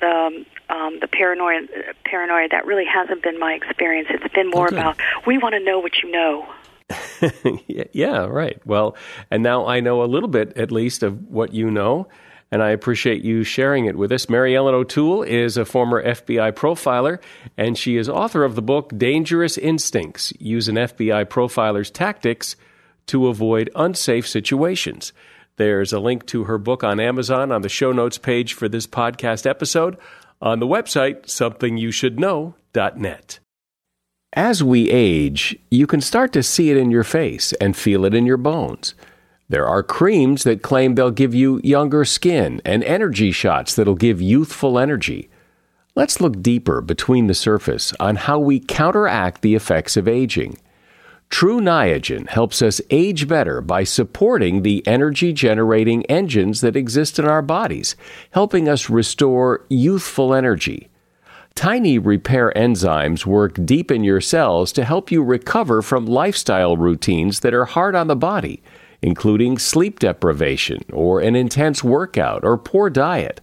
the 0.00 0.44
um, 0.70 0.98
the 1.00 1.08
paranoia. 1.08 1.66
Paranoia 2.06 2.48
that 2.50 2.64
really 2.64 2.86
hasn't 2.86 3.22
been 3.22 3.38
my 3.38 3.52
experience. 3.52 4.08
It's 4.10 4.32
been 4.34 4.50
more 4.50 4.66
okay. 4.66 4.76
about 4.76 4.96
we 5.26 5.36
want 5.36 5.54
to 5.54 5.60
know 5.60 5.78
what 5.78 6.02
you 6.02 6.10
know. 6.10 6.48
yeah, 7.92 8.26
right. 8.26 8.60
Well, 8.66 8.96
and 9.30 9.42
now 9.42 9.66
I 9.66 9.80
know 9.80 10.02
a 10.02 10.06
little 10.06 10.28
bit, 10.28 10.56
at 10.56 10.70
least, 10.70 11.02
of 11.02 11.28
what 11.28 11.54
you 11.54 11.70
know 11.70 12.08
and 12.52 12.62
I 12.62 12.70
appreciate 12.70 13.24
you 13.24 13.42
sharing 13.42 13.86
it 13.86 13.96
with 13.96 14.12
us. 14.12 14.28
Mary 14.28 14.54
Ellen 14.54 14.74
O'Toole 14.74 15.22
is 15.22 15.56
a 15.56 15.64
former 15.64 16.04
FBI 16.04 16.52
profiler, 16.52 17.18
and 17.56 17.78
she 17.78 17.96
is 17.96 18.10
author 18.10 18.44
of 18.44 18.54
the 18.54 18.62
book 18.62 18.92
Dangerous 18.96 19.56
Instincts 19.56 20.34
Use 20.38 20.68
an 20.68 20.76
FBI 20.76 21.24
Profiler's 21.24 21.90
Tactics 21.90 22.54
to 23.06 23.28
Avoid 23.28 23.70
Unsafe 23.74 24.28
Situations. 24.28 25.14
There's 25.56 25.94
a 25.94 25.98
link 25.98 26.26
to 26.26 26.44
her 26.44 26.58
book 26.58 26.84
on 26.84 27.00
Amazon 27.00 27.50
on 27.50 27.62
the 27.62 27.70
show 27.70 27.90
notes 27.90 28.18
page 28.18 28.52
for 28.52 28.68
this 28.68 28.86
podcast 28.86 29.46
episode 29.46 29.96
on 30.42 30.60
the 30.60 30.66
website 30.66 31.22
somethingyoushouldknow.net. 31.22 33.38
As 34.34 34.62
we 34.62 34.90
age, 34.90 35.58
you 35.70 35.86
can 35.86 36.00
start 36.00 36.32
to 36.32 36.42
see 36.42 36.70
it 36.70 36.76
in 36.76 36.90
your 36.90 37.04
face 37.04 37.52
and 37.54 37.76
feel 37.76 38.04
it 38.04 38.14
in 38.14 38.26
your 38.26 38.36
bones. 38.36 38.94
There 39.52 39.68
are 39.68 39.82
creams 39.82 40.44
that 40.44 40.62
claim 40.62 40.94
they'll 40.94 41.10
give 41.10 41.34
you 41.34 41.60
younger 41.62 42.06
skin 42.06 42.62
and 42.64 42.82
energy 42.84 43.32
shots 43.32 43.74
that'll 43.74 43.94
give 43.94 44.18
youthful 44.18 44.78
energy. 44.78 45.28
Let's 45.94 46.22
look 46.22 46.40
deeper 46.40 46.80
between 46.80 47.26
the 47.26 47.34
surface 47.34 47.92
on 48.00 48.16
how 48.16 48.38
we 48.38 48.60
counteract 48.60 49.42
the 49.42 49.54
effects 49.54 49.98
of 49.98 50.08
aging. 50.08 50.56
Tru 51.28 51.60
Niagen 51.60 52.30
helps 52.30 52.62
us 52.62 52.80
age 52.88 53.28
better 53.28 53.60
by 53.60 53.84
supporting 53.84 54.62
the 54.62 54.82
energy 54.86 55.34
generating 55.34 56.06
engines 56.06 56.62
that 56.62 56.74
exist 56.74 57.18
in 57.18 57.26
our 57.26 57.42
bodies, 57.42 57.94
helping 58.30 58.70
us 58.70 58.88
restore 58.88 59.66
youthful 59.68 60.32
energy. 60.32 60.88
Tiny 61.54 61.98
repair 61.98 62.54
enzymes 62.56 63.26
work 63.26 63.58
deep 63.66 63.90
in 63.90 64.02
your 64.02 64.22
cells 64.22 64.72
to 64.72 64.82
help 64.82 65.10
you 65.10 65.22
recover 65.22 65.82
from 65.82 66.06
lifestyle 66.06 66.78
routines 66.78 67.40
that 67.40 67.52
are 67.52 67.66
hard 67.66 67.94
on 67.94 68.06
the 68.06 68.16
body 68.16 68.62
including 69.02 69.58
sleep 69.58 69.98
deprivation 69.98 70.82
or 70.92 71.20
an 71.20 71.36
intense 71.36 71.84
workout 71.84 72.44
or 72.44 72.56
poor 72.56 72.88
diet. 72.88 73.40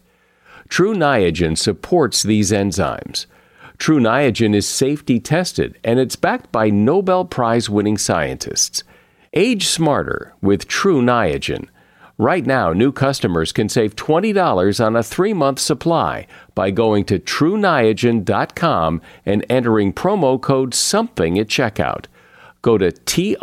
Tru 0.70 0.96
Niagen 0.96 1.58
supports 1.58 2.24
these 2.24 2.52
enzymes. 2.52 3.26
Tru 3.78 4.00
Niagen 4.00 4.56
is 4.56 4.68
safety 4.68 5.20
tested 5.20 5.78
and 5.84 6.00
it's 6.00 6.16
backed 6.16 6.52
by 6.52 6.70
Nobel 6.70 7.26
Prize 7.26 7.70
winning 7.70 7.98
scientists. 7.98 8.84
Age 9.34 9.68
smarter 9.68 10.34
with 10.42 10.68
Tru 10.68 11.02
Niagen. 11.02 11.68
Right 12.18 12.46
now, 12.46 12.74
new 12.74 12.92
customers 12.92 13.54
can 13.54 13.70
save 13.70 13.96
$20 13.96 14.86
on 14.86 14.96
a 14.98 15.04
three 15.04 15.34
month 15.34 15.60
supply 15.60 16.28
by 16.54 16.70
going 16.70 17.06
to 17.06 17.18
truniagen.com 17.18 19.02
and 19.26 19.46
entering 19.50 19.94
promo 19.94 20.42
code 20.42 20.74
SOMETHING 20.74 21.40
at 21.40 21.48
checkout 21.48 22.06
go 22.62 22.78
to 22.78 22.92
T-R-U-N-I-A-G-E-N 22.92 23.40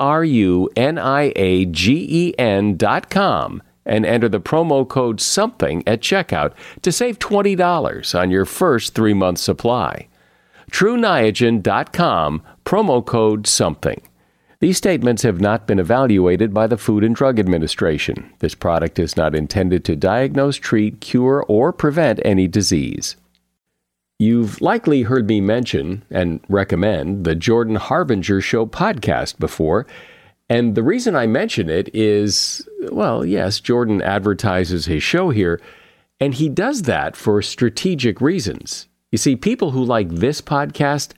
dot 2.76 3.10
com 3.10 3.62
and 3.84 4.04
enter 4.04 4.28
the 4.28 4.40
promo 4.40 4.86
code 4.86 5.20
SOMETHING 5.20 5.82
at 5.86 6.00
checkout 6.00 6.52
to 6.82 6.90
save 6.90 7.18
$20 7.18 8.20
on 8.20 8.30
your 8.30 8.44
first 8.44 8.94
three-month 8.94 9.38
supply. 9.38 10.08
TruNiagen.com, 10.70 12.42
promo 12.64 13.06
code 13.06 13.46
SOMETHING. 13.46 14.02
These 14.58 14.78
statements 14.78 15.22
have 15.22 15.40
not 15.40 15.66
been 15.66 15.78
evaluated 15.78 16.54
by 16.54 16.66
the 16.66 16.78
Food 16.78 17.04
and 17.04 17.14
Drug 17.14 17.38
Administration. 17.38 18.32
This 18.38 18.54
product 18.54 18.98
is 18.98 19.16
not 19.16 19.34
intended 19.34 19.84
to 19.84 19.94
diagnose, 19.94 20.56
treat, 20.56 21.00
cure, 21.00 21.44
or 21.46 21.72
prevent 21.72 22.20
any 22.24 22.48
disease. 22.48 23.16
You've 24.18 24.62
likely 24.62 25.02
heard 25.02 25.28
me 25.28 25.42
mention 25.42 26.02
and 26.10 26.40
recommend 26.48 27.24
the 27.24 27.34
Jordan 27.34 27.76
Harbinger 27.76 28.40
Show 28.40 28.64
podcast 28.64 29.38
before. 29.38 29.86
And 30.48 30.74
the 30.74 30.82
reason 30.82 31.14
I 31.14 31.26
mention 31.26 31.68
it 31.68 31.94
is 31.94 32.66
well, 32.90 33.26
yes, 33.26 33.60
Jordan 33.60 34.00
advertises 34.00 34.86
his 34.86 35.02
show 35.02 35.30
here, 35.30 35.60
and 36.18 36.32
he 36.32 36.48
does 36.48 36.82
that 36.82 37.14
for 37.14 37.42
strategic 37.42 38.22
reasons. 38.22 38.86
You 39.12 39.18
see, 39.18 39.36
people 39.36 39.72
who 39.72 39.84
like 39.84 40.08
this 40.08 40.40
podcast 40.40 41.12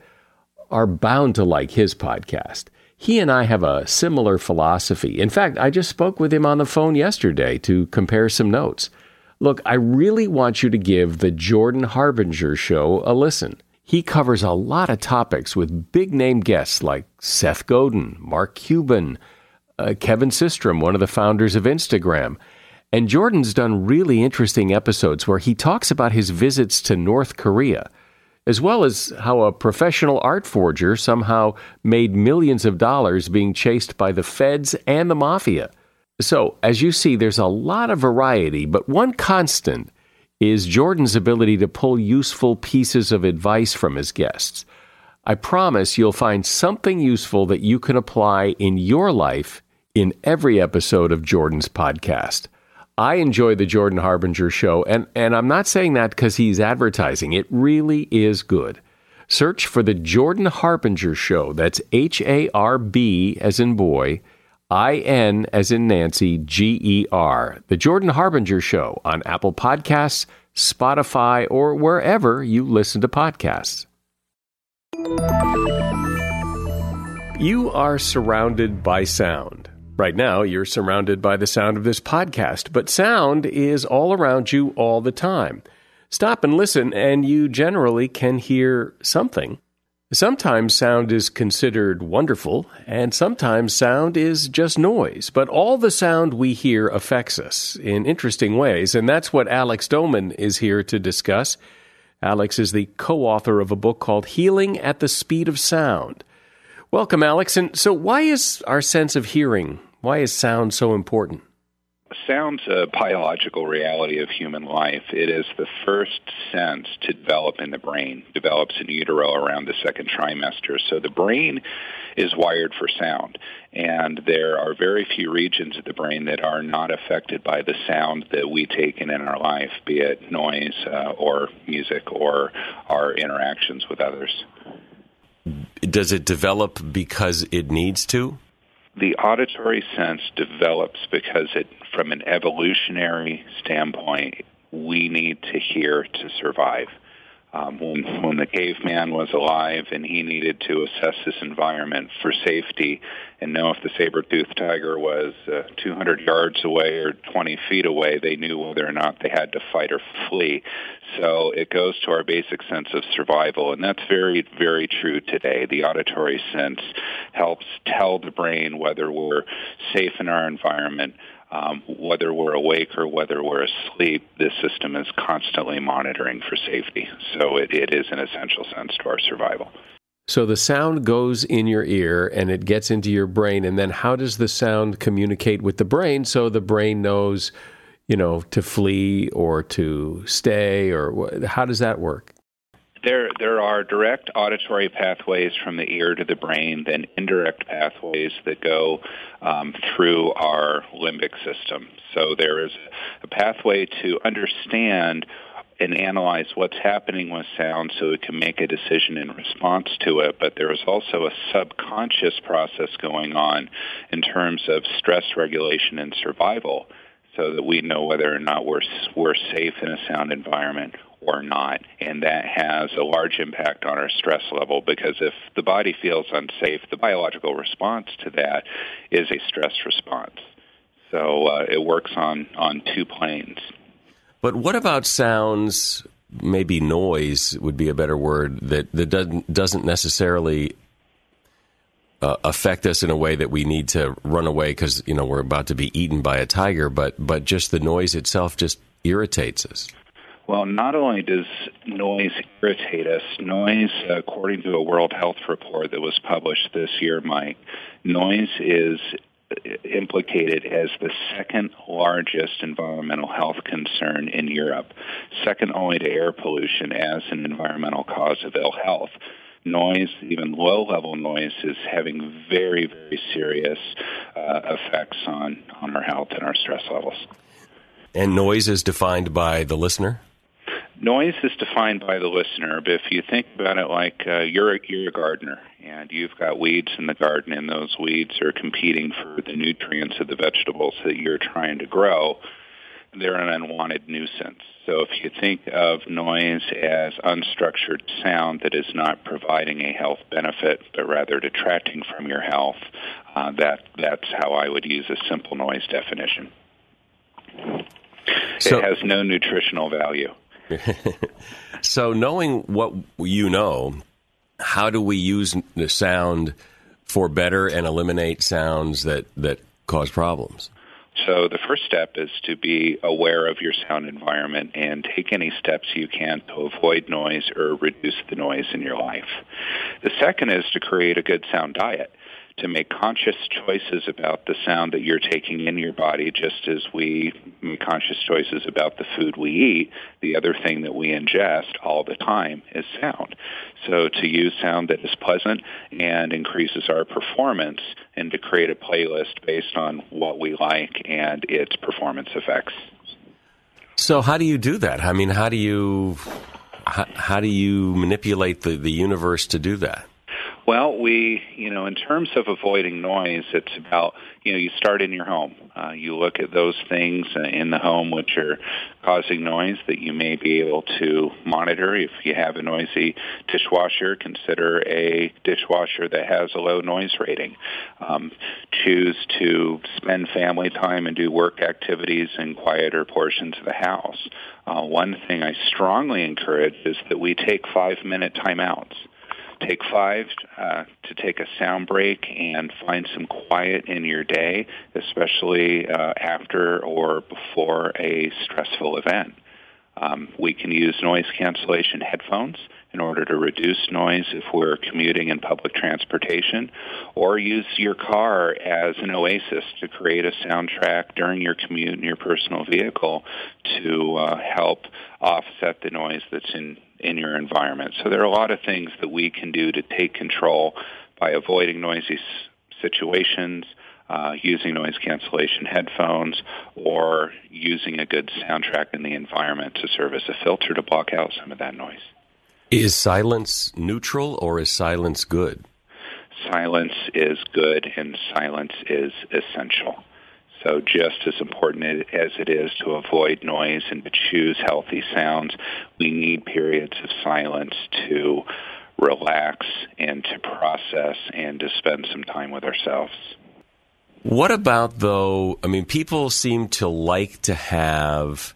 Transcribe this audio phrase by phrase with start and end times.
[0.70, 2.64] are bound to like his podcast.
[2.96, 5.20] He and I have a similar philosophy.
[5.20, 8.90] In fact, I just spoke with him on the phone yesterday to compare some notes.
[9.40, 13.60] Look, I really want you to give the Jordan Harbinger show a listen.
[13.84, 19.16] He covers a lot of topics with big name guests like Seth Godin, Mark Cuban,
[19.78, 22.36] uh, Kevin Systrom, one of the founders of Instagram.
[22.92, 27.88] And Jordan's done really interesting episodes where he talks about his visits to North Korea,
[28.44, 33.96] as well as how a professional art forger somehow made millions of dollars being chased
[33.96, 35.70] by the feds and the mafia.
[36.20, 39.90] So, as you see, there's a lot of variety, but one constant
[40.40, 44.64] is Jordan's ability to pull useful pieces of advice from his guests.
[45.24, 49.62] I promise you'll find something useful that you can apply in your life
[49.94, 52.46] in every episode of Jordan's podcast.
[52.96, 57.32] I enjoy the Jordan Harbinger show, and, and I'm not saying that because he's advertising.
[57.32, 58.80] It really is good.
[59.28, 61.52] Search for the Jordan Harbinger show.
[61.52, 64.20] That's H A R B as in boy
[64.70, 67.58] I N as in Nancy, G E R.
[67.68, 73.86] The Jordan Harbinger Show on Apple Podcasts, Spotify, or wherever you listen to podcasts.
[77.40, 79.70] You are surrounded by sound.
[79.96, 84.52] Right now, you're surrounded by the sound of this podcast, but sound is all around
[84.52, 85.62] you all the time.
[86.10, 89.58] Stop and listen, and you generally can hear something.
[90.10, 95.28] Sometimes sound is considered wonderful, and sometimes sound is just noise.
[95.28, 99.86] But all the sound we hear affects us in interesting ways, and that's what Alex
[99.86, 101.58] Doman is here to discuss.
[102.22, 106.24] Alex is the co author of a book called Healing at the Speed of Sound.
[106.90, 107.58] Welcome, Alex.
[107.58, 111.42] And so, why is our sense of hearing, why is sound so important?
[112.26, 115.02] Sound's a biological reality of human life.
[115.12, 116.20] It is the first
[116.52, 120.78] sense to develop in the brain, develops in utero around the second trimester.
[120.88, 121.60] So the brain
[122.16, 123.38] is wired for sound.
[123.72, 127.74] And there are very few regions of the brain that are not affected by the
[127.86, 132.52] sound that we take in in our life, be it noise uh, or music or
[132.88, 134.44] our interactions with others.
[135.80, 138.38] Does it develop because it needs to?
[138.98, 146.30] The auditory sense develops because it, from an evolutionary standpoint, we need to hear to
[146.40, 146.88] survive.
[147.58, 152.32] Um, when, when the caveman was alive and he needed to assess his environment for
[152.46, 153.00] safety
[153.40, 158.20] and know if the saber-toothed tiger was uh, 200 yards away or 20 feet away,
[158.22, 160.62] they knew whether or not they had to fight or flee.
[161.18, 165.66] So it goes to our basic sense of survival, and that's very, very true today.
[165.68, 166.80] The auditory sense
[167.32, 169.42] helps tell the brain whether we're
[169.94, 171.14] safe in our environment,
[171.50, 177.08] um, whether we're awake or whether we're asleep, this system is constantly monitoring for safety.
[177.34, 179.70] So it, it is an essential sense to our survival.
[180.26, 183.64] So the sound goes in your ear and it gets into your brain.
[183.64, 187.50] And then how does the sound communicate with the brain so the brain knows,
[188.08, 192.34] you know, to flee or to stay or how does that work?
[193.04, 198.32] There, there are direct auditory pathways from the ear to the brain, then indirect pathways
[198.44, 199.00] that go
[199.40, 201.88] um, through our limbic system.
[202.14, 202.72] So there is
[203.22, 205.26] a pathway to understand
[205.80, 210.18] and analyze what's happening with sound so it can make a decision in response to
[210.20, 210.36] it.
[210.40, 213.70] But there is also a subconscious process going on
[214.10, 216.86] in terms of stress regulation and survival
[217.36, 218.80] so that we know whether or not we're,
[219.14, 221.80] we're safe in a sound environment or not.
[222.00, 226.26] And that has a large impact on our stress level because if the body feels
[226.32, 228.64] unsafe, the biological response to that
[229.10, 230.38] is a stress response.
[231.10, 233.58] So uh, it works on, on two planes.
[234.40, 239.84] But what about sounds, maybe noise would be a better word, that, that doesn't, doesn't
[239.84, 240.76] necessarily
[242.20, 245.24] uh, affect us in a way that we need to run away because, you know,
[245.24, 248.78] we're about to be eaten by a tiger, but, but just the noise itself just
[249.04, 249.88] irritates us?
[250.48, 251.44] Well, not only does
[251.86, 252.32] noise
[252.62, 257.58] irritate us, noise, according to a World Health report that was published this year, Mike,
[258.02, 258.98] noise is
[259.84, 264.86] implicated as the second largest environmental health concern in Europe,
[265.44, 269.10] second only to air pollution as an environmental cause of ill health.
[269.66, 273.78] Noise, even low level noise, is having very, very serious
[274.34, 277.26] uh, effects on, on our health and our stress levels.
[278.14, 280.22] And noise is defined by the listener?
[281.00, 284.74] Noise is defined by the listener, but if you think about it like uh, you're
[284.74, 288.50] a, you're a gardener and you've got weeds in the garden, and those weeds are
[288.50, 292.38] competing for the nutrients of the vegetables that you're trying to grow,
[293.16, 294.60] they're an unwanted nuisance.
[294.86, 300.18] So if you think of noise as unstructured sound that is not providing a health
[300.30, 302.76] benefit, but rather detracting from your health,
[303.34, 306.50] uh, that that's how I would use a simple noise definition.
[308.58, 310.34] So, it has no nutritional value.
[311.82, 313.94] so, knowing what you know,
[314.60, 316.54] how do we use the sound
[317.04, 320.70] for better and eliminate sounds that, that cause problems?
[321.26, 325.52] So the first step is to be aware of your sound environment and take any
[325.58, 329.28] steps you can to avoid noise or reduce the noise in your life.
[330.02, 332.12] The second is to create a good sound diet
[332.58, 336.86] to make conscious choices about the sound that you're taking in your body, just as
[336.92, 339.90] we make conscious choices about the food we eat.
[340.20, 343.36] The other thing that we ingest all the time is sound.
[343.86, 347.80] So to use sound that is pleasant and increases our performance
[348.16, 352.74] and to create a playlist based on what we like and its performance effects.
[353.96, 355.04] So how do you do that?
[355.04, 356.16] I mean, how do you
[356.86, 360.06] how, how do you manipulate the, the universe to do that?
[360.68, 365.00] Well, we, you know, in terms of avoiding noise, it's about, you know, you start
[365.00, 365.54] in your home.
[365.74, 368.58] Uh, you look at those things in the home which are
[369.02, 371.96] causing noise that you may be able to monitor.
[371.96, 373.14] If you have a noisy
[373.50, 377.56] dishwasher, consider a dishwasher that has a low noise rating.
[378.06, 378.30] Um,
[378.84, 384.28] choose to spend family time and do work activities in quieter portions of the house.
[384.66, 388.92] Uh, one thing I strongly encourage is that we take five-minute timeouts
[389.60, 394.66] take five uh, to take a sound break and find some quiet in your day,
[394.94, 399.34] especially uh, after or before a stressful event.
[399.96, 402.56] Um, we can use noise cancellation headphones
[402.92, 406.70] in order to reduce noise if we're commuting in public transportation,
[407.14, 412.02] or use your car as an oasis to create a soundtrack during your commute in
[412.02, 413.24] your personal vehicle
[413.82, 414.84] to uh, help
[415.20, 417.94] offset the noise that's in in your environment.
[418.02, 420.74] So there are a lot of things that we can do to take control
[421.18, 422.18] by avoiding noisy
[422.80, 423.64] situations,
[424.08, 426.42] uh, using noise cancellation headphones,
[426.74, 431.12] or using a good soundtrack in the environment to serve as a filter to block
[431.12, 432.00] out some of that noise.
[432.70, 435.64] Is silence neutral or is silence good?
[436.50, 440.04] Silence is good and silence is essential.
[440.64, 445.54] So just as important as it is to avoid noise and to choose healthy sounds,
[445.98, 447.74] we need periods of silence
[448.08, 448.42] to
[448.98, 449.66] relax
[449.98, 453.12] and to process and to spend some time with ourselves.
[454.22, 455.58] What about though?
[455.62, 458.54] I mean, people seem to like to have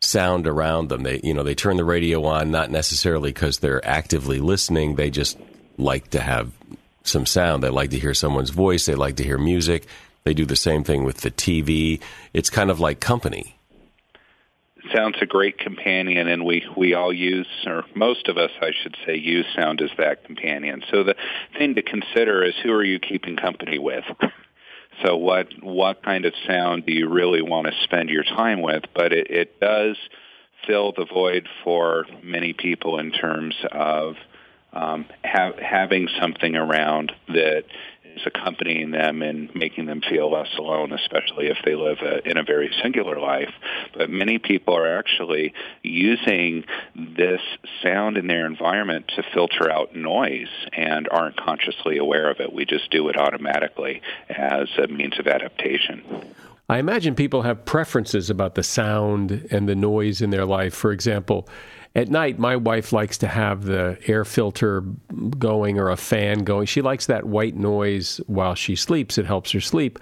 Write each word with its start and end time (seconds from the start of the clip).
sound 0.00 0.46
around 0.46 0.88
them. 0.88 1.02
They, 1.02 1.20
you 1.22 1.34
know, 1.34 1.42
they 1.42 1.54
turn 1.54 1.76
the 1.76 1.84
radio 1.84 2.24
on 2.24 2.50
not 2.50 2.70
necessarily 2.70 3.30
because 3.30 3.58
they're 3.58 3.84
actively 3.86 4.38
listening. 4.38 4.94
They 4.94 5.10
just 5.10 5.38
like 5.76 6.10
to 6.10 6.20
have 6.20 6.52
some 7.02 7.26
sound. 7.26 7.62
They 7.62 7.70
like 7.70 7.90
to 7.90 7.98
hear 7.98 8.14
someone's 8.14 8.50
voice. 8.50 8.86
They 8.86 8.94
like 8.94 9.16
to 9.16 9.24
hear 9.24 9.38
music. 9.38 9.86
They 10.24 10.34
do 10.34 10.44
the 10.44 10.56
same 10.56 10.84
thing 10.84 11.04
with 11.04 11.18
the 11.18 11.30
TV. 11.30 12.00
It's 12.32 12.50
kind 12.50 12.70
of 12.70 12.80
like 12.80 13.00
company. 13.00 13.56
Sound's 14.94 15.18
a 15.20 15.26
great 15.26 15.58
companion, 15.58 16.26
and 16.26 16.44
we, 16.44 16.64
we 16.76 16.94
all 16.94 17.12
use, 17.12 17.46
or 17.66 17.84
most 17.94 18.28
of 18.28 18.38
us, 18.38 18.50
I 18.60 18.70
should 18.82 18.96
say, 19.06 19.16
use 19.16 19.46
sound 19.54 19.82
as 19.82 19.90
that 19.98 20.24
companion. 20.24 20.82
So 20.90 21.04
the 21.04 21.16
thing 21.58 21.74
to 21.74 21.82
consider 21.82 22.42
is 22.42 22.54
who 22.62 22.72
are 22.72 22.84
you 22.84 22.98
keeping 22.98 23.36
company 23.36 23.78
with? 23.78 24.04
So 25.02 25.16
what 25.16 25.48
what 25.62 26.02
kind 26.02 26.24
of 26.24 26.34
sound 26.46 26.84
do 26.84 26.92
you 26.92 27.08
really 27.08 27.42
want 27.42 27.66
to 27.66 27.72
spend 27.84 28.10
your 28.10 28.24
time 28.24 28.60
with? 28.60 28.84
But 28.94 29.12
it, 29.12 29.30
it 29.30 29.60
does 29.60 29.96
fill 30.66 30.92
the 30.92 31.06
void 31.06 31.48
for 31.64 32.06
many 32.22 32.52
people 32.52 32.98
in 32.98 33.10
terms 33.10 33.54
of 33.72 34.16
um, 34.72 35.06
ha- 35.24 35.52
having 35.60 36.08
something 36.20 36.54
around 36.54 37.12
that 37.28 37.64
accompanying 38.26 38.90
them 38.90 39.22
and 39.22 39.54
making 39.54 39.86
them 39.86 40.00
feel 40.00 40.30
less 40.30 40.48
alone, 40.58 40.92
especially 40.92 41.48
if 41.48 41.58
they 41.64 41.74
live 41.74 41.98
a, 42.00 42.28
in 42.28 42.36
a 42.36 42.42
very 42.42 42.70
singular 42.82 43.18
life. 43.18 43.52
But 43.96 44.10
many 44.10 44.38
people 44.38 44.76
are 44.76 44.98
actually 44.98 45.52
using 45.82 46.64
this 46.94 47.40
sound 47.82 48.16
in 48.16 48.26
their 48.26 48.46
environment 48.46 49.08
to 49.16 49.22
filter 49.34 49.70
out 49.70 49.94
noise 49.94 50.48
and 50.72 51.08
aren't 51.10 51.36
consciously 51.36 51.98
aware 51.98 52.30
of 52.30 52.40
it. 52.40 52.52
We 52.52 52.64
just 52.64 52.90
do 52.90 53.08
it 53.08 53.16
automatically 53.16 54.02
as 54.28 54.68
a 54.82 54.86
means 54.88 55.18
of 55.18 55.26
adaptation. 55.26 56.34
I 56.68 56.78
imagine 56.78 57.16
people 57.16 57.42
have 57.42 57.64
preferences 57.64 58.30
about 58.30 58.54
the 58.54 58.62
sound 58.62 59.48
and 59.50 59.68
the 59.68 59.74
noise 59.74 60.22
in 60.22 60.30
their 60.30 60.44
life. 60.44 60.72
For 60.72 60.92
example, 60.92 61.48
at 61.94 62.08
night, 62.08 62.38
my 62.38 62.56
wife 62.56 62.92
likes 62.92 63.18
to 63.18 63.26
have 63.26 63.64
the 63.64 63.98
air 64.06 64.24
filter 64.24 64.82
going 65.38 65.78
or 65.78 65.90
a 65.90 65.96
fan 65.96 66.44
going. 66.44 66.66
She 66.66 66.82
likes 66.82 67.06
that 67.06 67.24
white 67.24 67.56
noise 67.56 68.20
while 68.26 68.54
she 68.54 68.76
sleeps. 68.76 69.18
It 69.18 69.26
helps 69.26 69.50
her 69.52 69.60
sleep. 69.60 69.98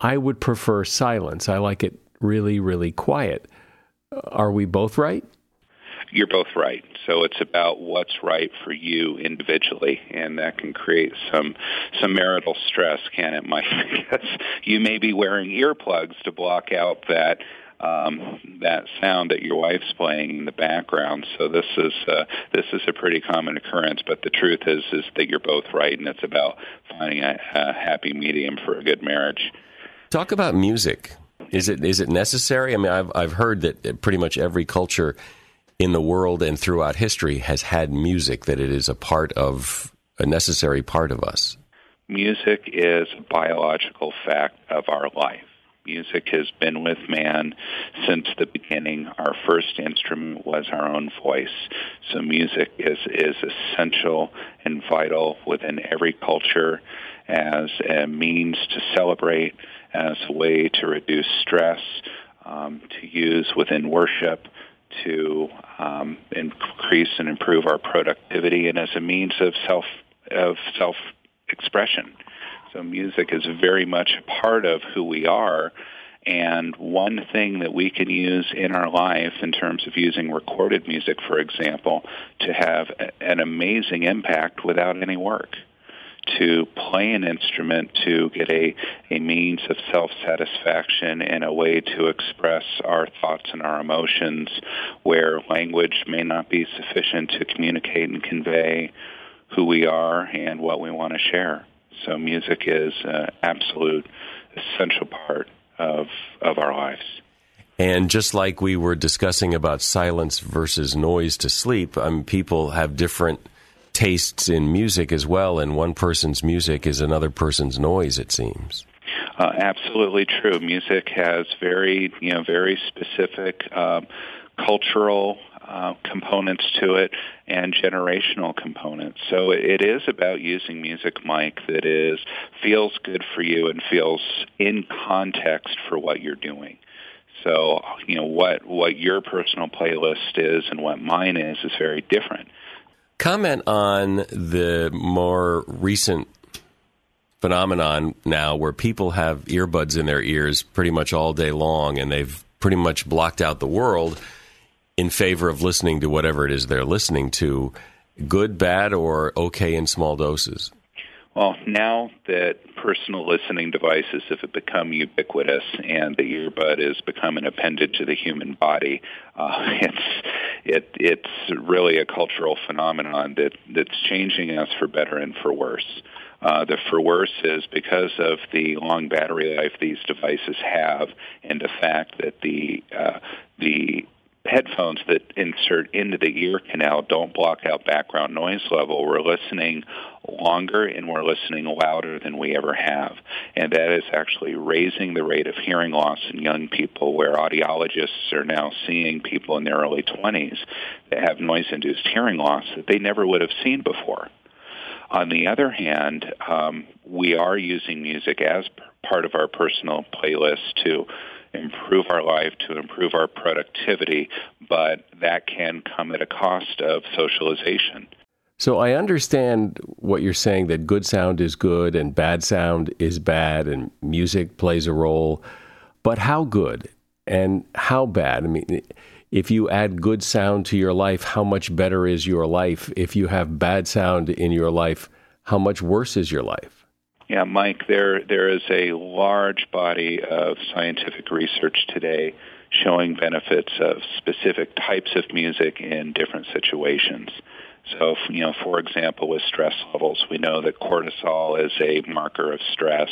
I 0.00 0.18
would 0.18 0.40
prefer 0.40 0.84
silence. 0.84 1.48
I 1.48 1.58
like 1.58 1.82
it 1.82 1.98
really, 2.20 2.60
really 2.60 2.92
quiet. 2.92 3.48
Are 4.24 4.52
we 4.52 4.64
both 4.66 4.98
right? 4.98 5.24
You're 6.10 6.26
both 6.26 6.54
right. 6.54 6.84
So 7.06 7.24
it's 7.24 7.40
about 7.40 7.80
what's 7.80 8.22
right 8.22 8.50
for 8.62 8.72
you 8.72 9.16
individually, 9.18 10.00
and 10.10 10.38
that 10.38 10.58
can 10.58 10.72
create 10.72 11.12
some 11.32 11.56
some 12.00 12.14
marital 12.14 12.56
stress, 12.68 13.00
can 13.16 13.34
it, 13.34 13.46
Mike? 13.46 13.64
Because 13.90 14.26
you 14.62 14.78
may 14.78 14.98
be 14.98 15.12
wearing 15.12 15.50
earplugs 15.50 16.16
to 16.24 16.32
block 16.32 16.72
out 16.72 17.06
that 17.08 17.38
um, 17.84 18.58
that 18.60 18.84
sound 19.00 19.30
that 19.30 19.42
your 19.42 19.56
wife's 19.56 19.92
playing 19.96 20.38
in 20.38 20.44
the 20.44 20.52
background. 20.52 21.26
So 21.38 21.48
this 21.48 21.66
is 21.76 21.92
uh, 22.08 22.24
this 22.52 22.64
is 22.72 22.82
a 22.88 22.92
pretty 22.92 23.20
common 23.20 23.56
occurrence. 23.56 24.02
But 24.06 24.22
the 24.22 24.30
truth 24.30 24.60
is 24.66 24.82
is 24.92 25.04
that 25.16 25.28
you're 25.28 25.40
both 25.40 25.64
right, 25.72 25.98
and 25.98 26.08
it's 26.08 26.22
about 26.22 26.56
finding 26.88 27.22
a, 27.22 27.38
a 27.54 27.72
happy 27.72 28.12
medium 28.12 28.56
for 28.64 28.78
a 28.78 28.84
good 28.84 29.02
marriage. 29.02 29.52
Talk 30.10 30.32
about 30.32 30.54
music. 30.54 31.12
Is 31.50 31.68
it 31.68 31.84
is 31.84 32.00
it 32.00 32.08
necessary? 32.08 32.74
I 32.74 32.76
mean, 32.78 32.92
I've 32.92 33.12
I've 33.14 33.32
heard 33.34 33.60
that 33.62 34.00
pretty 34.00 34.18
much 34.18 34.38
every 34.38 34.64
culture 34.64 35.16
in 35.78 35.92
the 35.92 36.00
world 36.00 36.42
and 36.42 36.58
throughout 36.58 36.96
history 36.96 37.38
has 37.38 37.62
had 37.62 37.92
music. 37.92 38.46
That 38.46 38.60
it 38.60 38.70
is 38.70 38.88
a 38.88 38.94
part 38.94 39.32
of 39.34 39.92
a 40.18 40.26
necessary 40.26 40.82
part 40.82 41.10
of 41.10 41.22
us. 41.22 41.56
Music 42.08 42.62
is 42.66 43.08
a 43.18 43.22
biological 43.30 44.12
fact 44.26 44.58
of 44.70 44.84
our 44.88 45.08
life 45.16 45.40
music 45.84 46.28
has 46.32 46.50
been 46.60 46.82
with 46.82 46.98
man 47.08 47.54
since 48.06 48.26
the 48.38 48.46
beginning. 48.46 49.06
Our 49.18 49.34
first 49.46 49.78
instrument 49.78 50.46
was 50.46 50.66
our 50.72 50.94
own 50.94 51.10
voice. 51.22 51.48
So 52.10 52.22
music 52.22 52.72
is, 52.78 52.98
is 53.06 53.36
essential 53.42 54.30
and 54.64 54.82
vital 54.88 55.36
within 55.46 55.80
every 55.84 56.14
culture 56.14 56.80
as 57.28 57.70
a 57.88 58.06
means 58.06 58.56
to 58.70 58.80
celebrate, 58.94 59.54
as 59.92 60.16
a 60.28 60.32
way 60.32 60.68
to 60.68 60.86
reduce 60.86 61.28
stress, 61.42 61.80
um, 62.44 62.80
to 63.00 63.06
use 63.06 63.52
within 63.56 63.90
worship, 63.90 64.46
to 65.04 65.48
um, 65.78 66.16
increase 66.32 67.08
and 67.18 67.28
improve 67.28 67.66
our 67.66 67.78
productivity, 67.78 68.68
and 68.68 68.78
as 68.78 68.90
a 68.94 69.00
means 69.00 69.32
of 69.40 69.54
self 69.66 69.84
of 70.30 70.56
self 70.78 70.96
expression. 71.48 72.14
So 72.74 72.82
music 72.82 73.28
is 73.32 73.46
very 73.60 73.86
much 73.86 74.10
a 74.18 74.40
part 74.40 74.66
of 74.66 74.82
who 74.82 75.04
we 75.04 75.26
are. 75.26 75.72
And 76.26 76.74
one 76.74 77.24
thing 77.32 77.60
that 77.60 77.72
we 77.72 77.88
can 77.88 78.10
use 78.10 78.52
in 78.52 78.74
our 78.74 78.90
life 78.90 79.34
in 79.42 79.52
terms 79.52 79.86
of 79.86 79.96
using 79.96 80.32
recorded 80.32 80.88
music, 80.88 81.18
for 81.28 81.38
example, 81.38 82.02
to 82.40 82.52
have 82.52 82.88
an 83.20 83.38
amazing 83.38 84.02
impact 84.02 84.64
without 84.64 85.00
any 85.00 85.16
work. 85.16 85.54
To 86.38 86.66
play 86.74 87.12
an 87.12 87.22
instrument 87.22 87.90
to 88.06 88.30
get 88.30 88.50
a, 88.50 88.74
a 89.10 89.20
means 89.20 89.60
of 89.68 89.76
self 89.92 90.10
satisfaction 90.24 91.22
and 91.22 91.44
a 91.44 91.52
way 91.52 91.80
to 91.80 92.06
express 92.06 92.64
our 92.82 93.06
thoughts 93.20 93.50
and 93.52 93.62
our 93.62 93.78
emotions 93.80 94.48
where 95.02 95.42
language 95.48 96.04
may 96.08 96.22
not 96.22 96.48
be 96.48 96.66
sufficient 96.76 97.30
to 97.32 97.44
communicate 97.44 98.08
and 98.08 98.22
convey 98.22 98.90
who 99.54 99.66
we 99.66 99.86
are 99.86 100.22
and 100.22 100.58
what 100.58 100.80
we 100.80 100.90
want 100.90 101.12
to 101.12 101.18
share. 101.18 101.66
So 102.04 102.18
music 102.18 102.62
is 102.66 102.92
an 103.04 103.28
absolute 103.42 104.06
essential 104.56 105.06
part 105.06 105.48
of 105.78 106.06
of 106.40 106.58
our 106.58 106.74
lives. 106.74 107.02
And 107.78 108.08
just 108.08 108.34
like 108.34 108.60
we 108.60 108.76
were 108.76 108.94
discussing 108.94 109.52
about 109.54 109.82
silence 109.82 110.38
versus 110.38 110.94
noise 110.94 111.36
to 111.38 111.50
sleep, 111.50 111.96
um, 111.96 112.22
people 112.22 112.70
have 112.70 112.96
different 112.96 113.40
tastes 113.92 114.48
in 114.48 114.72
music 114.72 115.10
as 115.10 115.26
well, 115.26 115.58
and 115.58 115.74
one 115.76 115.94
person's 115.94 116.42
music 116.42 116.86
is 116.86 117.00
another 117.00 117.30
person's 117.30 117.78
noise. 117.78 118.18
It 118.18 118.30
seems. 118.30 118.86
Uh, 119.38 119.52
absolutely 119.56 120.26
true. 120.26 120.60
Music 120.60 121.08
has 121.14 121.46
very, 121.60 122.12
you 122.20 122.32
know, 122.32 122.44
very 122.44 122.78
specific 122.88 123.62
um, 123.76 124.06
cultural 124.56 125.38
uh, 125.74 125.94
components 126.04 126.64
to 126.78 126.94
it 126.94 127.10
and 127.48 127.74
generational 127.74 128.54
components. 128.54 129.18
So 129.28 129.50
it 129.50 129.82
is 129.82 130.02
about 130.06 130.40
using 130.40 130.80
music, 130.80 131.24
Mike, 131.24 131.58
that 131.66 131.84
is 131.84 132.20
feels 132.62 132.96
good 133.02 133.24
for 133.34 133.42
you 133.42 133.66
and 133.66 133.82
feels 133.90 134.20
in 134.56 134.86
context 135.08 135.76
for 135.88 135.98
what 135.98 136.20
you're 136.20 136.36
doing. 136.36 136.78
So 137.42 137.80
you 138.06 138.14
know 138.14 138.26
what 138.26 138.64
what 138.64 138.96
your 138.96 139.20
personal 139.20 139.66
playlist 139.66 140.36
is 140.36 140.62
and 140.70 140.80
what 140.80 141.00
mine 141.00 141.36
is 141.36 141.58
is 141.64 141.72
very 141.76 142.02
different. 142.08 142.48
Comment 143.18 143.60
on 143.66 144.16
the 144.30 144.90
more 144.92 145.64
recent 145.66 146.28
phenomenon 147.40 148.14
now 148.24 148.54
where 148.54 148.72
people 148.72 149.10
have 149.10 149.44
earbuds 149.46 149.98
in 149.98 150.06
their 150.06 150.22
ears 150.22 150.62
pretty 150.62 150.92
much 150.92 151.12
all 151.12 151.32
day 151.32 151.50
long 151.50 151.98
and 151.98 152.12
they've 152.12 152.44
pretty 152.60 152.76
much 152.76 153.08
blocked 153.08 153.42
out 153.42 153.58
the 153.58 153.66
world 153.66 154.20
in 154.96 155.10
favor 155.10 155.48
of 155.48 155.62
listening 155.62 156.00
to 156.00 156.08
whatever 156.08 156.46
it 156.46 156.52
is 156.52 156.66
they're 156.66 156.84
listening 156.84 157.30
to, 157.30 157.72
good, 158.28 158.58
bad, 158.58 158.92
or 158.92 159.32
okay 159.36 159.74
in 159.74 159.86
small 159.86 160.16
doses? 160.16 160.70
Well, 161.34 161.56
now 161.66 162.10
that 162.28 162.60
personal 162.76 163.26
listening 163.26 163.72
devices 163.72 164.22
have 164.28 164.52
become 164.52 164.92
ubiquitous 164.92 165.64
and 165.82 166.16
the 166.16 166.22
earbud 166.22 166.78
has 166.78 167.00
become 167.00 167.36
an 167.38 167.44
appendage 167.44 167.98
to 167.98 168.04
the 168.04 168.14
human 168.14 168.54
body, 168.54 169.02
uh, 169.34 169.66
it's 169.80 170.28
it, 170.64 170.90
it's 170.94 171.50
really 171.60 171.98
a 171.98 172.06
cultural 172.06 172.56
phenomenon 172.66 173.34
that 173.36 173.52
that's 173.74 174.00
changing 174.08 174.56
us 174.56 174.68
for 174.78 174.86
better 174.86 175.16
and 175.16 175.34
for 175.42 175.52
worse. 175.52 176.02
Uh, 176.40 176.64
the 176.64 176.76
for 176.88 177.00
worse 177.00 177.32
is 177.42 177.64
because 177.72 178.12
of 178.18 178.38
the 178.52 178.76
long 178.76 179.08
battery 179.08 179.56
life 179.56 179.72
these 179.80 179.98
devices 180.06 180.56
have, 180.62 181.08
and 181.42 181.60
the 181.60 181.70
fact 181.80 182.16
that 182.22 182.40
the 182.42 182.84
uh, 182.96 183.18
the 183.58 184.06
headphones 184.46 185.00
that 185.08 185.22
insert 185.36 185.94
into 185.94 186.18
the 186.18 186.44
ear 186.44 186.58
canal 186.58 187.02
don't 187.02 187.32
block 187.32 187.60
out 187.64 187.86
background 187.86 188.34
noise 188.34 188.60
level. 188.70 189.06
We're 189.06 189.22
listening 189.22 189.84
longer 190.28 190.84
and 190.84 191.08
we're 191.08 191.24
listening 191.24 191.64
louder 191.64 192.18
than 192.18 192.36
we 192.36 192.54
ever 192.54 192.74
have. 192.74 193.16
And 193.56 193.72
that 193.72 193.92
is 193.92 194.04
actually 194.12 194.54
raising 194.54 195.14
the 195.14 195.24
rate 195.24 195.46
of 195.46 195.54
hearing 195.54 195.92
loss 195.92 196.18
in 196.30 196.42
young 196.42 196.68
people 196.68 197.14
where 197.14 197.34
audiologists 197.34 198.32
are 198.32 198.44
now 198.44 198.70
seeing 198.86 199.20
people 199.20 199.56
in 199.56 199.64
their 199.64 199.78
early 199.78 200.02
20s 200.02 200.58
that 201.10 201.26
have 201.26 201.40
noise-induced 201.40 202.06
hearing 202.12 202.36
loss 202.36 202.64
that 202.76 202.86
they 202.86 202.98
never 202.98 203.26
would 203.26 203.40
have 203.40 203.50
seen 203.62 203.82
before. 203.82 204.28
On 205.10 205.30
the 205.30 205.46
other 205.46 205.70
hand, 205.70 206.26
um, 206.46 206.86
we 207.06 207.34
are 207.34 207.56
using 207.56 208.02
music 208.02 208.40
as 208.42 208.66
part 209.08 209.24
of 209.24 209.34
our 209.34 209.48
personal 209.48 210.04
playlist 210.12 210.74
to 210.84 211.06
improve 211.54 212.06
our 212.10 212.22
life, 212.22 212.52
to 212.68 212.78
improve 212.78 213.14
our 213.14 213.28
productivity, 213.28 214.28
but 214.68 215.06
that 215.20 215.46
can 215.46 215.82
come 215.96 216.12
at 216.12 216.22
a 216.22 216.26
cost 216.26 216.80
of 216.80 217.02
socialization. 217.16 218.08
So 218.58 218.78
I 218.78 218.92
understand 218.92 219.78
what 219.96 220.22
you're 220.22 220.32
saying 220.32 220.68
that 220.68 220.86
good 220.86 221.04
sound 221.04 221.40
is 221.40 221.56
good 221.56 221.94
and 221.94 222.14
bad 222.14 222.44
sound 222.44 222.94
is 222.98 223.18
bad 223.18 223.66
and 223.66 223.90
music 224.00 224.56
plays 224.56 224.86
a 224.86 224.92
role. 224.92 225.42
But 226.02 226.18
how 226.18 226.44
good 226.44 226.88
and 227.26 227.64
how 227.74 228.06
bad? 228.06 228.44
I 228.44 228.46
mean, 228.46 228.82
if 229.30 229.50
you 229.50 229.68
add 229.68 230.00
good 230.00 230.22
sound 230.22 230.66
to 230.66 230.76
your 230.76 230.92
life, 230.92 231.24
how 231.24 231.42
much 231.42 231.74
better 231.74 232.06
is 232.06 232.26
your 232.26 232.46
life? 232.46 232.92
If 232.96 233.16
you 233.16 233.26
have 233.26 233.58
bad 233.58 233.88
sound 233.88 234.30
in 234.30 234.52
your 234.52 234.70
life, 234.70 235.08
how 235.42 235.58
much 235.58 235.82
worse 235.82 236.16
is 236.16 236.30
your 236.30 236.44
life? 236.44 236.83
Yeah, 237.28 237.44
Mike, 237.44 237.86
there 237.88 238.22
there 238.22 238.50
is 238.50 238.62
a 238.68 238.92
large 238.92 239.70
body 239.72 240.20
of 240.22 240.58
scientific 240.74 241.30
research 241.30 241.86
today 241.88 242.34
showing 242.70 243.14
benefits 243.14 243.72
of 243.80 243.98
specific 244.18 244.74
types 244.76 245.10
of 245.16 245.32
music 245.32 245.80
in 245.80 246.12
different 246.12 246.46
situations. 246.52 247.30
So, 247.98 248.16
you 248.30 248.40
know, 248.40 248.54
for 248.62 248.78
example, 248.78 249.28
with 249.28 249.42
stress 249.42 249.74
levels, 249.92 250.24
we 250.30 250.38
know 250.38 250.62
that 250.62 250.80
cortisol 250.80 251.62
is 251.64 251.72
a 251.80 252.00
marker 252.10 252.52
of 252.52 252.60
stress, 252.72 253.10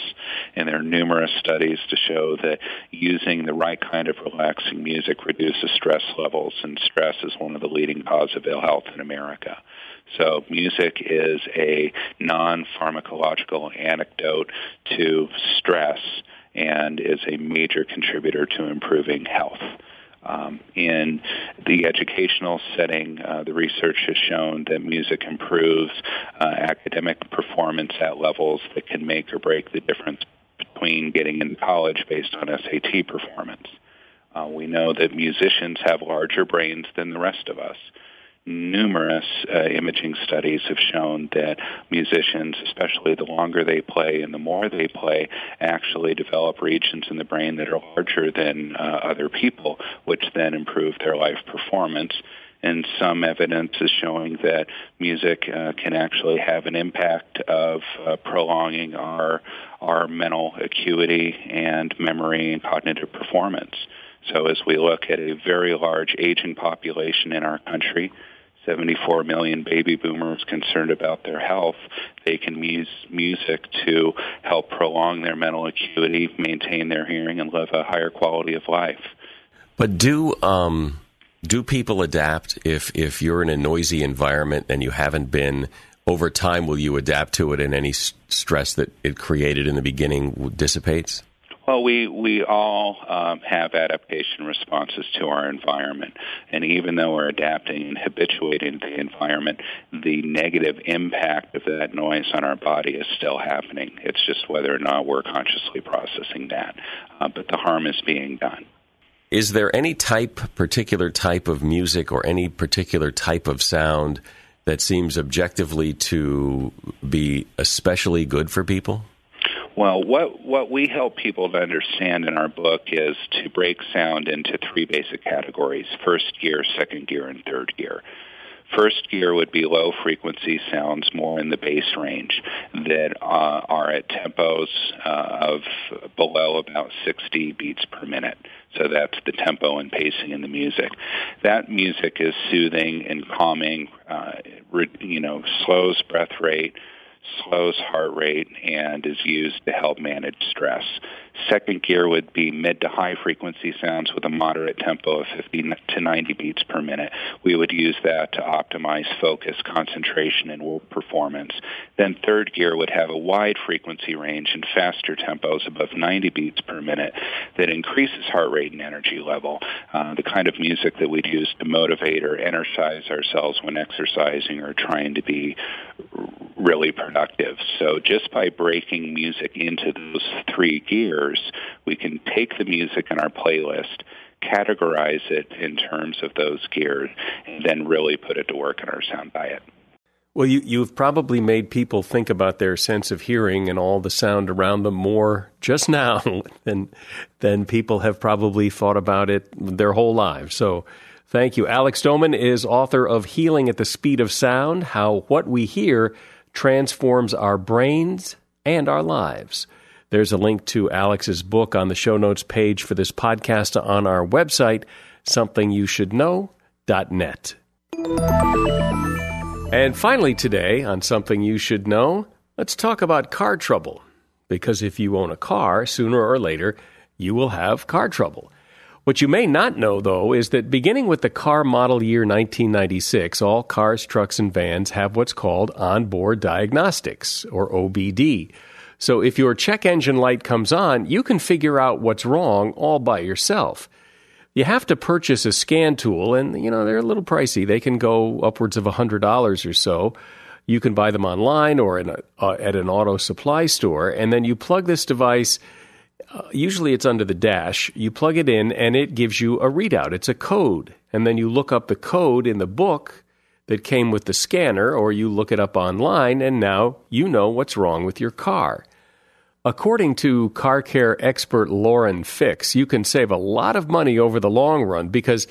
and 0.56 0.66
there 0.66 0.76
are 0.76 0.82
numerous 0.82 1.30
studies 1.38 1.78
to 1.90 1.96
show 1.96 2.36
that 2.36 2.58
using 2.90 3.44
the 3.44 3.52
right 3.52 3.78
kind 3.80 4.08
of 4.08 4.16
relaxing 4.24 4.82
music 4.82 5.26
reduces 5.26 5.70
stress 5.74 6.02
levels, 6.16 6.54
and 6.62 6.80
stress 6.84 7.16
is 7.22 7.34
one 7.38 7.54
of 7.54 7.60
the 7.60 7.68
leading 7.68 8.02
causes 8.02 8.36
of 8.36 8.46
ill 8.46 8.62
health 8.62 8.84
in 8.94 9.00
America. 9.00 9.58
So 10.18 10.44
music 10.50 10.98
is 11.00 11.40
a 11.56 11.92
non-pharmacological 12.18 13.78
antidote 13.78 14.50
to 14.96 15.28
stress 15.58 15.98
and 16.54 17.00
is 17.00 17.20
a 17.26 17.36
major 17.38 17.84
contributor 17.84 18.46
to 18.46 18.64
improving 18.64 19.24
health. 19.24 19.60
Um, 20.24 20.60
in 20.76 21.20
the 21.66 21.86
educational 21.86 22.60
setting, 22.76 23.20
uh, 23.20 23.42
the 23.44 23.54
research 23.54 24.04
has 24.06 24.16
shown 24.16 24.64
that 24.68 24.80
music 24.80 25.24
improves 25.24 25.90
uh, 26.38 26.44
academic 26.44 27.28
performance 27.30 27.92
at 28.00 28.18
levels 28.18 28.60
that 28.74 28.86
can 28.86 29.04
make 29.04 29.32
or 29.32 29.40
break 29.40 29.72
the 29.72 29.80
difference 29.80 30.20
between 30.58 31.10
getting 31.10 31.40
into 31.40 31.56
college 31.56 32.04
based 32.08 32.36
on 32.36 32.46
SAT 32.46 33.06
performance. 33.08 33.66
Uh, 34.34 34.46
we 34.48 34.66
know 34.66 34.92
that 34.92 35.14
musicians 35.14 35.78
have 35.84 36.02
larger 36.02 36.44
brains 36.44 36.86
than 36.96 37.10
the 37.12 37.18
rest 37.18 37.48
of 37.48 37.58
us 37.58 37.76
numerous 38.44 39.24
uh, 39.54 39.64
imaging 39.66 40.14
studies 40.24 40.60
have 40.68 40.78
shown 40.78 41.28
that 41.32 41.58
musicians, 41.90 42.56
especially 42.64 43.14
the 43.14 43.24
longer 43.24 43.64
they 43.64 43.80
play 43.80 44.22
and 44.22 44.34
the 44.34 44.38
more 44.38 44.68
they 44.68 44.88
play, 44.88 45.28
actually 45.60 46.14
develop 46.14 46.60
regions 46.60 47.04
in 47.10 47.18
the 47.18 47.24
brain 47.24 47.56
that 47.56 47.68
are 47.68 47.80
larger 47.94 48.32
than 48.32 48.74
uh, 48.74 49.00
other 49.04 49.28
people, 49.28 49.78
which 50.04 50.24
then 50.34 50.54
improve 50.54 50.94
their 50.98 51.16
life 51.16 51.38
performance. 51.46 52.12
And 52.64 52.86
some 52.98 53.24
evidence 53.24 53.72
is 53.80 53.90
showing 54.00 54.38
that 54.42 54.66
music 54.98 55.48
uh, 55.48 55.72
can 55.72 55.94
actually 55.94 56.38
have 56.38 56.66
an 56.66 56.76
impact 56.76 57.40
of 57.40 57.80
uh, 58.06 58.16
prolonging 58.16 58.94
our 58.94 59.40
our 59.80 60.06
mental 60.06 60.54
acuity 60.60 61.34
and 61.50 61.92
memory 61.98 62.52
and 62.52 62.62
cognitive 62.62 63.12
performance. 63.12 63.74
So 64.32 64.46
as 64.46 64.62
we 64.64 64.76
look 64.76 65.10
at 65.10 65.18
a 65.18 65.34
very 65.44 65.74
large 65.74 66.14
aging 66.16 66.54
population 66.54 67.32
in 67.32 67.42
our 67.42 67.58
country, 67.58 68.12
74 68.64 69.24
million 69.24 69.64
baby 69.64 69.96
boomers 69.96 70.44
concerned 70.44 70.90
about 70.90 71.24
their 71.24 71.40
health, 71.40 71.76
they 72.24 72.38
can 72.38 72.62
use 72.62 72.88
music 73.10 73.64
to 73.86 74.12
help 74.42 74.70
prolong 74.70 75.22
their 75.22 75.36
mental 75.36 75.66
acuity, 75.66 76.34
maintain 76.38 76.88
their 76.88 77.04
hearing, 77.04 77.40
and 77.40 77.52
live 77.52 77.70
a 77.72 77.82
higher 77.82 78.10
quality 78.10 78.54
of 78.54 78.62
life. 78.68 79.00
But 79.76 79.98
do 79.98 80.34
um, 80.42 81.00
do 81.42 81.62
people 81.62 82.02
adapt 82.02 82.58
if 82.64 82.90
if 82.94 83.20
you're 83.20 83.42
in 83.42 83.48
a 83.48 83.56
noisy 83.56 84.02
environment 84.02 84.66
and 84.68 84.82
you 84.82 84.90
haven't 84.90 85.30
been 85.30 85.68
over 86.06 86.30
time? 86.30 86.66
Will 86.66 86.78
you 86.78 86.96
adapt 86.96 87.32
to 87.34 87.52
it, 87.52 87.60
and 87.60 87.74
any 87.74 87.92
stress 87.92 88.74
that 88.74 88.92
it 89.02 89.16
created 89.16 89.66
in 89.66 89.74
the 89.74 89.82
beginning 89.82 90.52
dissipates? 90.56 91.22
Well, 91.66 91.84
we 91.84 92.08
we 92.08 92.42
all 92.42 92.96
um, 93.08 93.40
have 93.40 93.74
adaptation 93.74 94.46
responses 94.46 95.06
to 95.20 95.26
our 95.26 95.48
environment, 95.48 96.16
and 96.50 96.64
even 96.64 96.96
though 96.96 97.14
we're 97.14 97.28
adapting 97.28 97.86
and 97.86 97.98
habituating 97.98 98.80
to 98.80 98.86
the 98.86 99.00
environment, 99.00 99.60
the 99.92 100.22
negative 100.22 100.80
impact 100.84 101.54
of 101.54 101.62
that 101.66 101.94
noise 101.94 102.28
on 102.34 102.42
our 102.42 102.56
body 102.56 102.94
is 102.94 103.06
still 103.16 103.38
happening. 103.38 103.92
It's 104.02 104.24
just 104.26 104.48
whether 104.48 104.74
or 104.74 104.80
not 104.80 105.06
we're 105.06 105.22
consciously 105.22 105.80
processing 105.80 106.48
that, 106.48 106.74
uh, 107.20 107.28
but 107.28 107.46
the 107.46 107.56
harm 107.56 107.86
is 107.86 108.00
being 108.04 108.38
done. 108.38 108.64
Is 109.30 109.52
there 109.52 109.74
any 109.74 109.94
type, 109.94 110.40
particular 110.56 111.10
type 111.10 111.46
of 111.46 111.62
music, 111.62 112.10
or 112.10 112.26
any 112.26 112.48
particular 112.48 113.12
type 113.12 113.46
of 113.46 113.62
sound 113.62 114.20
that 114.64 114.80
seems 114.80 115.16
objectively 115.16 115.94
to 115.94 116.72
be 117.08 117.46
especially 117.56 118.26
good 118.26 118.50
for 118.50 118.64
people? 118.64 119.04
Well, 119.76 120.02
what 120.02 120.44
what 120.44 120.70
we 120.70 120.86
help 120.86 121.16
people 121.16 121.50
to 121.50 121.58
understand 121.58 122.26
in 122.26 122.36
our 122.36 122.48
book 122.48 122.82
is 122.88 123.16
to 123.42 123.48
break 123.48 123.78
sound 123.92 124.28
into 124.28 124.58
three 124.58 124.84
basic 124.84 125.24
categories: 125.24 125.86
first 126.04 126.38
gear, 126.40 126.62
second 126.78 127.08
gear, 127.08 127.26
and 127.26 127.42
third 127.44 127.72
gear. 127.76 128.02
First 128.76 129.10
gear 129.10 129.34
would 129.34 129.50
be 129.50 129.64
low 129.64 129.92
frequency 130.02 130.58
sounds 130.70 131.08
more 131.12 131.38
in 131.38 131.50
the 131.50 131.58
bass 131.58 131.94
range 131.96 132.42
that 132.72 133.14
uh, 133.20 133.60
are 133.68 133.90
at 133.90 134.08
tempos 134.08 134.68
uh, 135.04 135.38
of 135.40 135.60
below 136.16 136.56
about 136.56 136.90
60 137.04 137.52
beats 137.52 137.84
per 137.84 138.06
minute. 138.06 138.38
So 138.76 138.88
that's 138.88 139.18
the 139.26 139.32
tempo 139.32 139.78
and 139.78 139.92
pacing 139.92 140.30
in 140.30 140.40
the 140.40 140.48
music. 140.48 140.90
That 141.42 141.68
music 141.68 142.16
is 142.20 142.34
soothing 142.50 143.06
and 143.06 143.28
calming, 143.28 143.88
uh, 144.08 144.32
you 145.00 145.20
know, 145.20 145.42
slows 145.66 146.00
breath 146.08 146.40
rate, 146.40 146.74
slows 147.44 147.76
heart 147.76 148.14
rate 148.14 148.48
and 148.64 149.04
is 149.06 149.18
used 149.24 149.64
to 149.66 149.72
help 149.72 149.98
manage 149.98 150.36
stress. 150.50 150.84
Second 151.48 151.82
gear 151.82 152.08
would 152.08 152.32
be 152.32 152.50
mid 152.50 152.80
to 152.82 152.88
high 152.88 153.14
frequency 153.22 153.74
sounds 153.80 154.12
with 154.14 154.24
a 154.24 154.28
moderate 154.28 154.78
tempo 154.78 155.20
of 155.20 155.26
50 155.36 155.72
to 155.88 156.00
90 156.00 156.34
beats 156.34 156.62
per 156.64 156.82
minute. 156.82 157.12
We 157.42 157.56
would 157.56 157.72
use 157.72 157.96
that 158.04 158.32
to 158.32 158.40
optimize 158.40 159.06
focus, 159.20 159.56
concentration, 159.64 160.50
and 160.50 160.62
work 160.62 160.88
performance. 160.90 161.52
Then 161.96 162.16
third 162.24 162.52
gear 162.52 162.76
would 162.76 162.90
have 162.90 163.10
a 163.10 163.16
wide 163.16 163.56
frequency 163.64 164.14
range 164.14 164.50
and 164.52 164.66
faster 164.74 165.16
tempos 165.16 165.66
above 165.66 165.88
90 165.96 166.30
beats 166.30 166.60
per 166.60 166.82
minute 166.82 167.14
that 167.56 167.70
increases 167.70 168.24
heart 168.26 168.50
rate 168.50 168.72
and 168.72 168.82
energy 168.82 169.20
level, 169.20 169.60
uh, 169.92 170.14
the 170.14 170.22
kind 170.22 170.48
of 170.48 170.58
music 170.58 170.98
that 170.98 171.08
we'd 171.08 171.26
use 171.26 171.52
to 171.58 171.64
motivate 171.64 172.24
or 172.24 172.36
energize 172.36 173.10
ourselves 173.10 173.60
when 173.62 173.76
exercising 173.76 174.60
or 174.60 174.74
trying 174.74 175.14
to 175.14 175.22
be 175.22 175.56
really 176.62 176.92
productive. 176.92 177.56
So 177.78 177.98
just 177.98 178.30
by 178.30 178.48
breaking 178.48 179.14
music 179.14 179.52
into 179.56 179.92
those 179.92 180.26
three 180.54 180.80
gears, 180.80 181.52
we 181.84 181.96
can 181.96 182.20
take 182.34 182.56
the 182.58 182.64
music 182.64 183.06
in 183.10 183.18
our 183.18 183.28
playlist, 183.28 184.02
categorize 184.42 185.30
it 185.30 185.50
in 185.52 185.76
terms 185.76 186.18
of 186.22 186.32
those 186.34 186.66
gears, 186.68 187.10
and 187.46 187.64
then 187.64 187.86
really 187.86 188.16
put 188.16 188.36
it 188.36 188.48
to 188.48 188.56
work 188.56 188.82
in 188.82 188.88
our 188.88 189.02
sound 189.02 189.32
diet. 189.32 189.62
Well, 190.34 190.46
you, 190.46 190.62
you've 190.64 190.94
probably 190.94 191.42
made 191.42 191.70
people 191.70 192.02
think 192.02 192.30
about 192.30 192.58
their 192.58 192.76
sense 192.76 193.10
of 193.10 193.22
hearing 193.22 193.68
and 193.68 193.78
all 193.78 194.00
the 194.00 194.08
sound 194.08 194.48
around 194.48 194.82
them 194.82 194.94
more 194.94 195.50
just 195.60 195.90
now 195.90 196.22
than, 196.64 196.88
than 197.40 197.66
people 197.66 197.98
have 197.98 198.18
probably 198.18 198.70
thought 198.70 198.96
about 198.96 199.28
it 199.28 199.52
their 199.58 199.92
whole 199.92 200.14
lives. 200.14 200.54
So 200.54 200.86
thank 201.26 201.58
you. 201.58 201.66
Alex 201.66 202.00
Doman 202.00 202.32
is 202.32 202.64
author 202.64 203.06
of 203.06 203.26
Healing 203.26 203.68
at 203.68 203.76
the 203.76 203.84
Speed 203.84 204.20
of 204.20 204.32
Sound 204.32 204.84
How 204.84 205.24
What 205.28 205.46
We 205.46 205.66
Hear 205.66 206.14
transforms 206.52 207.34
our 207.34 207.58
brains 207.58 208.36
and 208.64 208.88
our 208.88 209.02
lives. 209.02 209.66
There's 210.10 210.32
a 210.32 210.36
link 210.36 210.64
to 210.66 210.90
Alex's 210.90 211.42
book 211.42 211.74
on 211.74 211.88
the 211.88 211.94
show 211.94 212.16
notes 212.16 212.42
page 212.42 212.82
for 212.82 212.94
this 212.94 213.10
podcast 213.10 213.82
on 213.82 214.06
our 214.06 214.26
website, 214.26 214.84
somethingyoushouldknow.net. 215.24 217.54
And 219.72 219.96
finally, 219.96 220.34
today 220.34 220.84
on 220.84 221.00
Something 221.00 221.40
You 221.40 221.56
Should 221.56 221.88
Know, 221.88 222.26
let's 222.58 222.76
talk 222.76 223.00
about 223.00 223.30
car 223.30 223.56
trouble. 223.56 224.02
Because 224.48 224.82
if 224.82 225.00
you 225.00 225.16
own 225.16 225.30
a 225.30 225.36
car, 225.36 225.86
sooner 225.86 226.22
or 226.22 226.38
later, 226.38 226.76
you 227.16 227.34
will 227.34 227.48
have 227.48 227.86
car 227.86 228.10
trouble. 228.10 228.52
What 229.04 229.20
you 229.20 229.26
may 229.26 229.48
not 229.48 229.76
know, 229.76 230.00
though, 230.00 230.32
is 230.32 230.50
that 230.50 230.70
beginning 230.70 231.08
with 231.08 231.22
the 231.22 231.30
car 231.30 231.64
model 231.64 232.04
year 232.04 232.20
1996, 232.20 233.42
all 233.42 233.64
cars, 233.64 234.06
trucks, 234.06 234.38
and 234.38 234.54
vans 234.54 234.90
have 234.90 235.16
what's 235.16 235.32
called 235.32 235.72
onboard 235.72 236.38
diagnostics, 236.38 237.44
or 237.46 237.68
OBD. 237.72 238.52
So 238.98 239.20
if 239.20 239.40
your 239.40 239.56
check 239.56 239.84
engine 239.84 240.18
light 240.18 240.44
comes 240.44 240.72
on, 240.72 241.06
you 241.06 241.24
can 241.24 241.40
figure 241.40 241.80
out 241.80 242.00
what's 242.00 242.24
wrong 242.24 242.70
all 242.72 243.00
by 243.00 243.18
yourself. 243.18 243.88
You 244.54 244.62
have 244.62 244.86
to 244.86 244.94
purchase 244.94 245.44
a 245.46 245.52
scan 245.52 245.96
tool, 245.96 246.36
and 246.36 246.62
you 246.62 246.70
know 246.70 246.84
they're 246.84 246.98
a 246.98 247.02
little 247.02 247.24
pricey. 247.24 247.66
They 247.66 247.80
can 247.80 247.98
go 247.98 248.38
upwards 248.40 248.76
of 248.76 248.84
$100 248.84 249.68
or 249.68 249.72
so. 249.72 250.12
You 250.66 250.78
can 250.78 250.94
buy 250.94 251.10
them 251.10 251.24
online 251.24 251.80
or 251.80 251.98
a, 251.98 252.22
uh, 252.38 252.52
at 252.60 252.76
an 252.76 252.88
auto 252.88 253.16
supply 253.16 253.66
store, 253.66 254.10
and 254.10 254.32
then 254.32 254.44
you 254.44 254.54
plug 254.54 254.86
this 254.86 255.04
device 255.04 255.58
usually 256.52 256.92
it's 256.92 257.06
under 257.06 257.24
the 257.24 257.34
dash. 257.34 257.90
You 257.94 258.10
plug 258.10 258.36
it 258.36 258.48
in 258.48 258.72
and 258.72 258.96
it 258.96 259.14
gives 259.14 259.40
you 259.40 259.60
a 259.60 259.70
readout. 259.70 260.12
It's 260.12 260.28
a 260.28 260.34
code. 260.34 260.94
And 261.12 261.26
then 261.26 261.38
you 261.38 261.50
look 261.50 261.72
up 261.72 261.88
the 261.88 261.96
code 261.96 262.46
in 262.46 262.58
the 262.58 262.66
book 262.66 263.24
that 263.66 263.84
came 263.84 264.10
with 264.10 264.24
the 264.24 264.32
scanner, 264.32 264.94
or 264.94 265.12
you 265.12 265.28
look 265.28 265.52
it 265.52 265.60
up 265.60 265.76
online, 265.76 266.42
and 266.42 266.58
now 266.58 266.96
you 267.08 267.28
know 267.28 267.48
what's 267.48 267.76
wrong 267.76 268.04
with 268.04 268.20
your 268.20 268.30
car. 268.30 268.84
According 269.64 270.16
to 270.16 270.50
car 270.50 270.82
care 270.82 271.16
expert 271.24 271.70
Lauren 271.70 272.24
Fix, 272.24 272.74
you 272.74 272.84
can 272.86 273.04
save 273.04 273.30
a 273.30 273.36
lot 273.36 273.76
of 273.76 273.88
money 273.88 274.18
over 274.18 274.40
the 274.40 274.50
long 274.50 274.82
run 274.82 275.08
because 275.08 275.46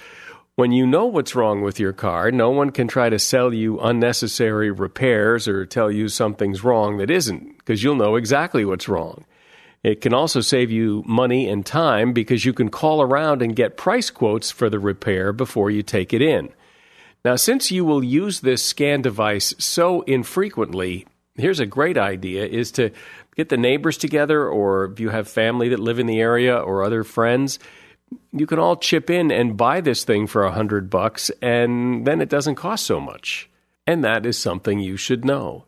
when 0.55 0.73
you 0.73 0.85
know 0.85 1.05
what's 1.05 1.33
wrong 1.33 1.61
with 1.61 1.79
your 1.79 1.93
car, 1.93 2.29
no 2.29 2.49
one 2.49 2.71
can 2.71 2.89
try 2.89 3.09
to 3.09 3.17
sell 3.17 3.53
you 3.53 3.79
unnecessary 3.79 4.69
repairs 4.69 5.47
or 5.47 5.65
tell 5.65 5.89
you 5.89 6.09
something's 6.09 6.63
wrong 6.63 6.97
that 6.97 7.09
isn't, 7.09 7.57
because 7.59 7.81
you'll 7.81 7.95
know 7.95 8.17
exactly 8.17 8.65
what's 8.65 8.89
wrong. 8.89 9.23
It 9.83 10.01
can 10.01 10.13
also 10.13 10.41
save 10.41 10.69
you 10.69 11.03
money 11.07 11.49
and 11.49 11.65
time 11.65 12.13
because 12.13 12.45
you 12.45 12.53
can 12.53 12.69
call 12.69 13.01
around 13.01 13.41
and 13.41 13.55
get 13.55 13.77
price 13.77 14.11
quotes 14.11 14.51
for 14.51 14.69
the 14.69 14.79
repair 14.79 15.33
before 15.33 15.71
you 15.71 15.81
take 15.81 16.13
it 16.13 16.21
in. 16.21 16.49
Now, 17.25 17.35
since 17.35 17.71
you 17.71 17.85
will 17.85 18.03
use 18.03 18.39
this 18.39 18.63
scan 18.63 19.01
device 19.01 19.53
so 19.57 20.01
infrequently, 20.01 21.07
here's 21.35 21.59
a 21.59 21.65
great 21.65 21.97
idea 21.97 22.45
is 22.45 22.71
to 22.73 22.91
get 23.35 23.49
the 23.49 23.57
neighbors 23.57 23.97
together 23.97 24.47
or 24.47 24.85
if 24.85 24.99
you 24.99 25.09
have 25.09 25.27
family 25.27 25.69
that 25.69 25.79
live 25.79 25.99
in 25.99 26.07
the 26.07 26.19
area 26.19 26.55
or 26.55 26.83
other 26.83 27.03
friends, 27.03 27.59
you 28.31 28.45
can 28.45 28.59
all 28.59 28.75
chip 28.75 29.09
in 29.09 29.31
and 29.31 29.57
buy 29.57 29.81
this 29.81 30.03
thing 30.03 30.27
for 30.27 30.43
a 30.43 30.51
hundred 30.51 30.89
bucks 30.89 31.31
and 31.41 32.05
then 32.05 32.21
it 32.21 32.29
doesn't 32.29 32.55
cost 32.55 32.85
so 32.85 32.99
much. 32.99 33.49
And 33.87 34.03
that 34.03 34.25
is 34.25 34.37
something 34.37 34.79
you 34.79 34.97
should 34.97 35.25
know. 35.25 35.65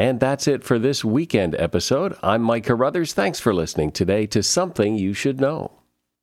And 0.00 0.18
that's 0.18 0.48
it 0.48 0.64
for 0.64 0.78
this 0.78 1.04
weekend 1.04 1.54
episode. 1.56 2.16
I'm 2.22 2.40
Mike 2.40 2.64
Carruthers. 2.64 3.12
Thanks 3.12 3.38
for 3.38 3.52
listening 3.52 3.92
today 3.92 4.26
to 4.28 4.42
Something 4.42 4.94
You 4.96 5.12
Should 5.12 5.42
Know. 5.42 5.79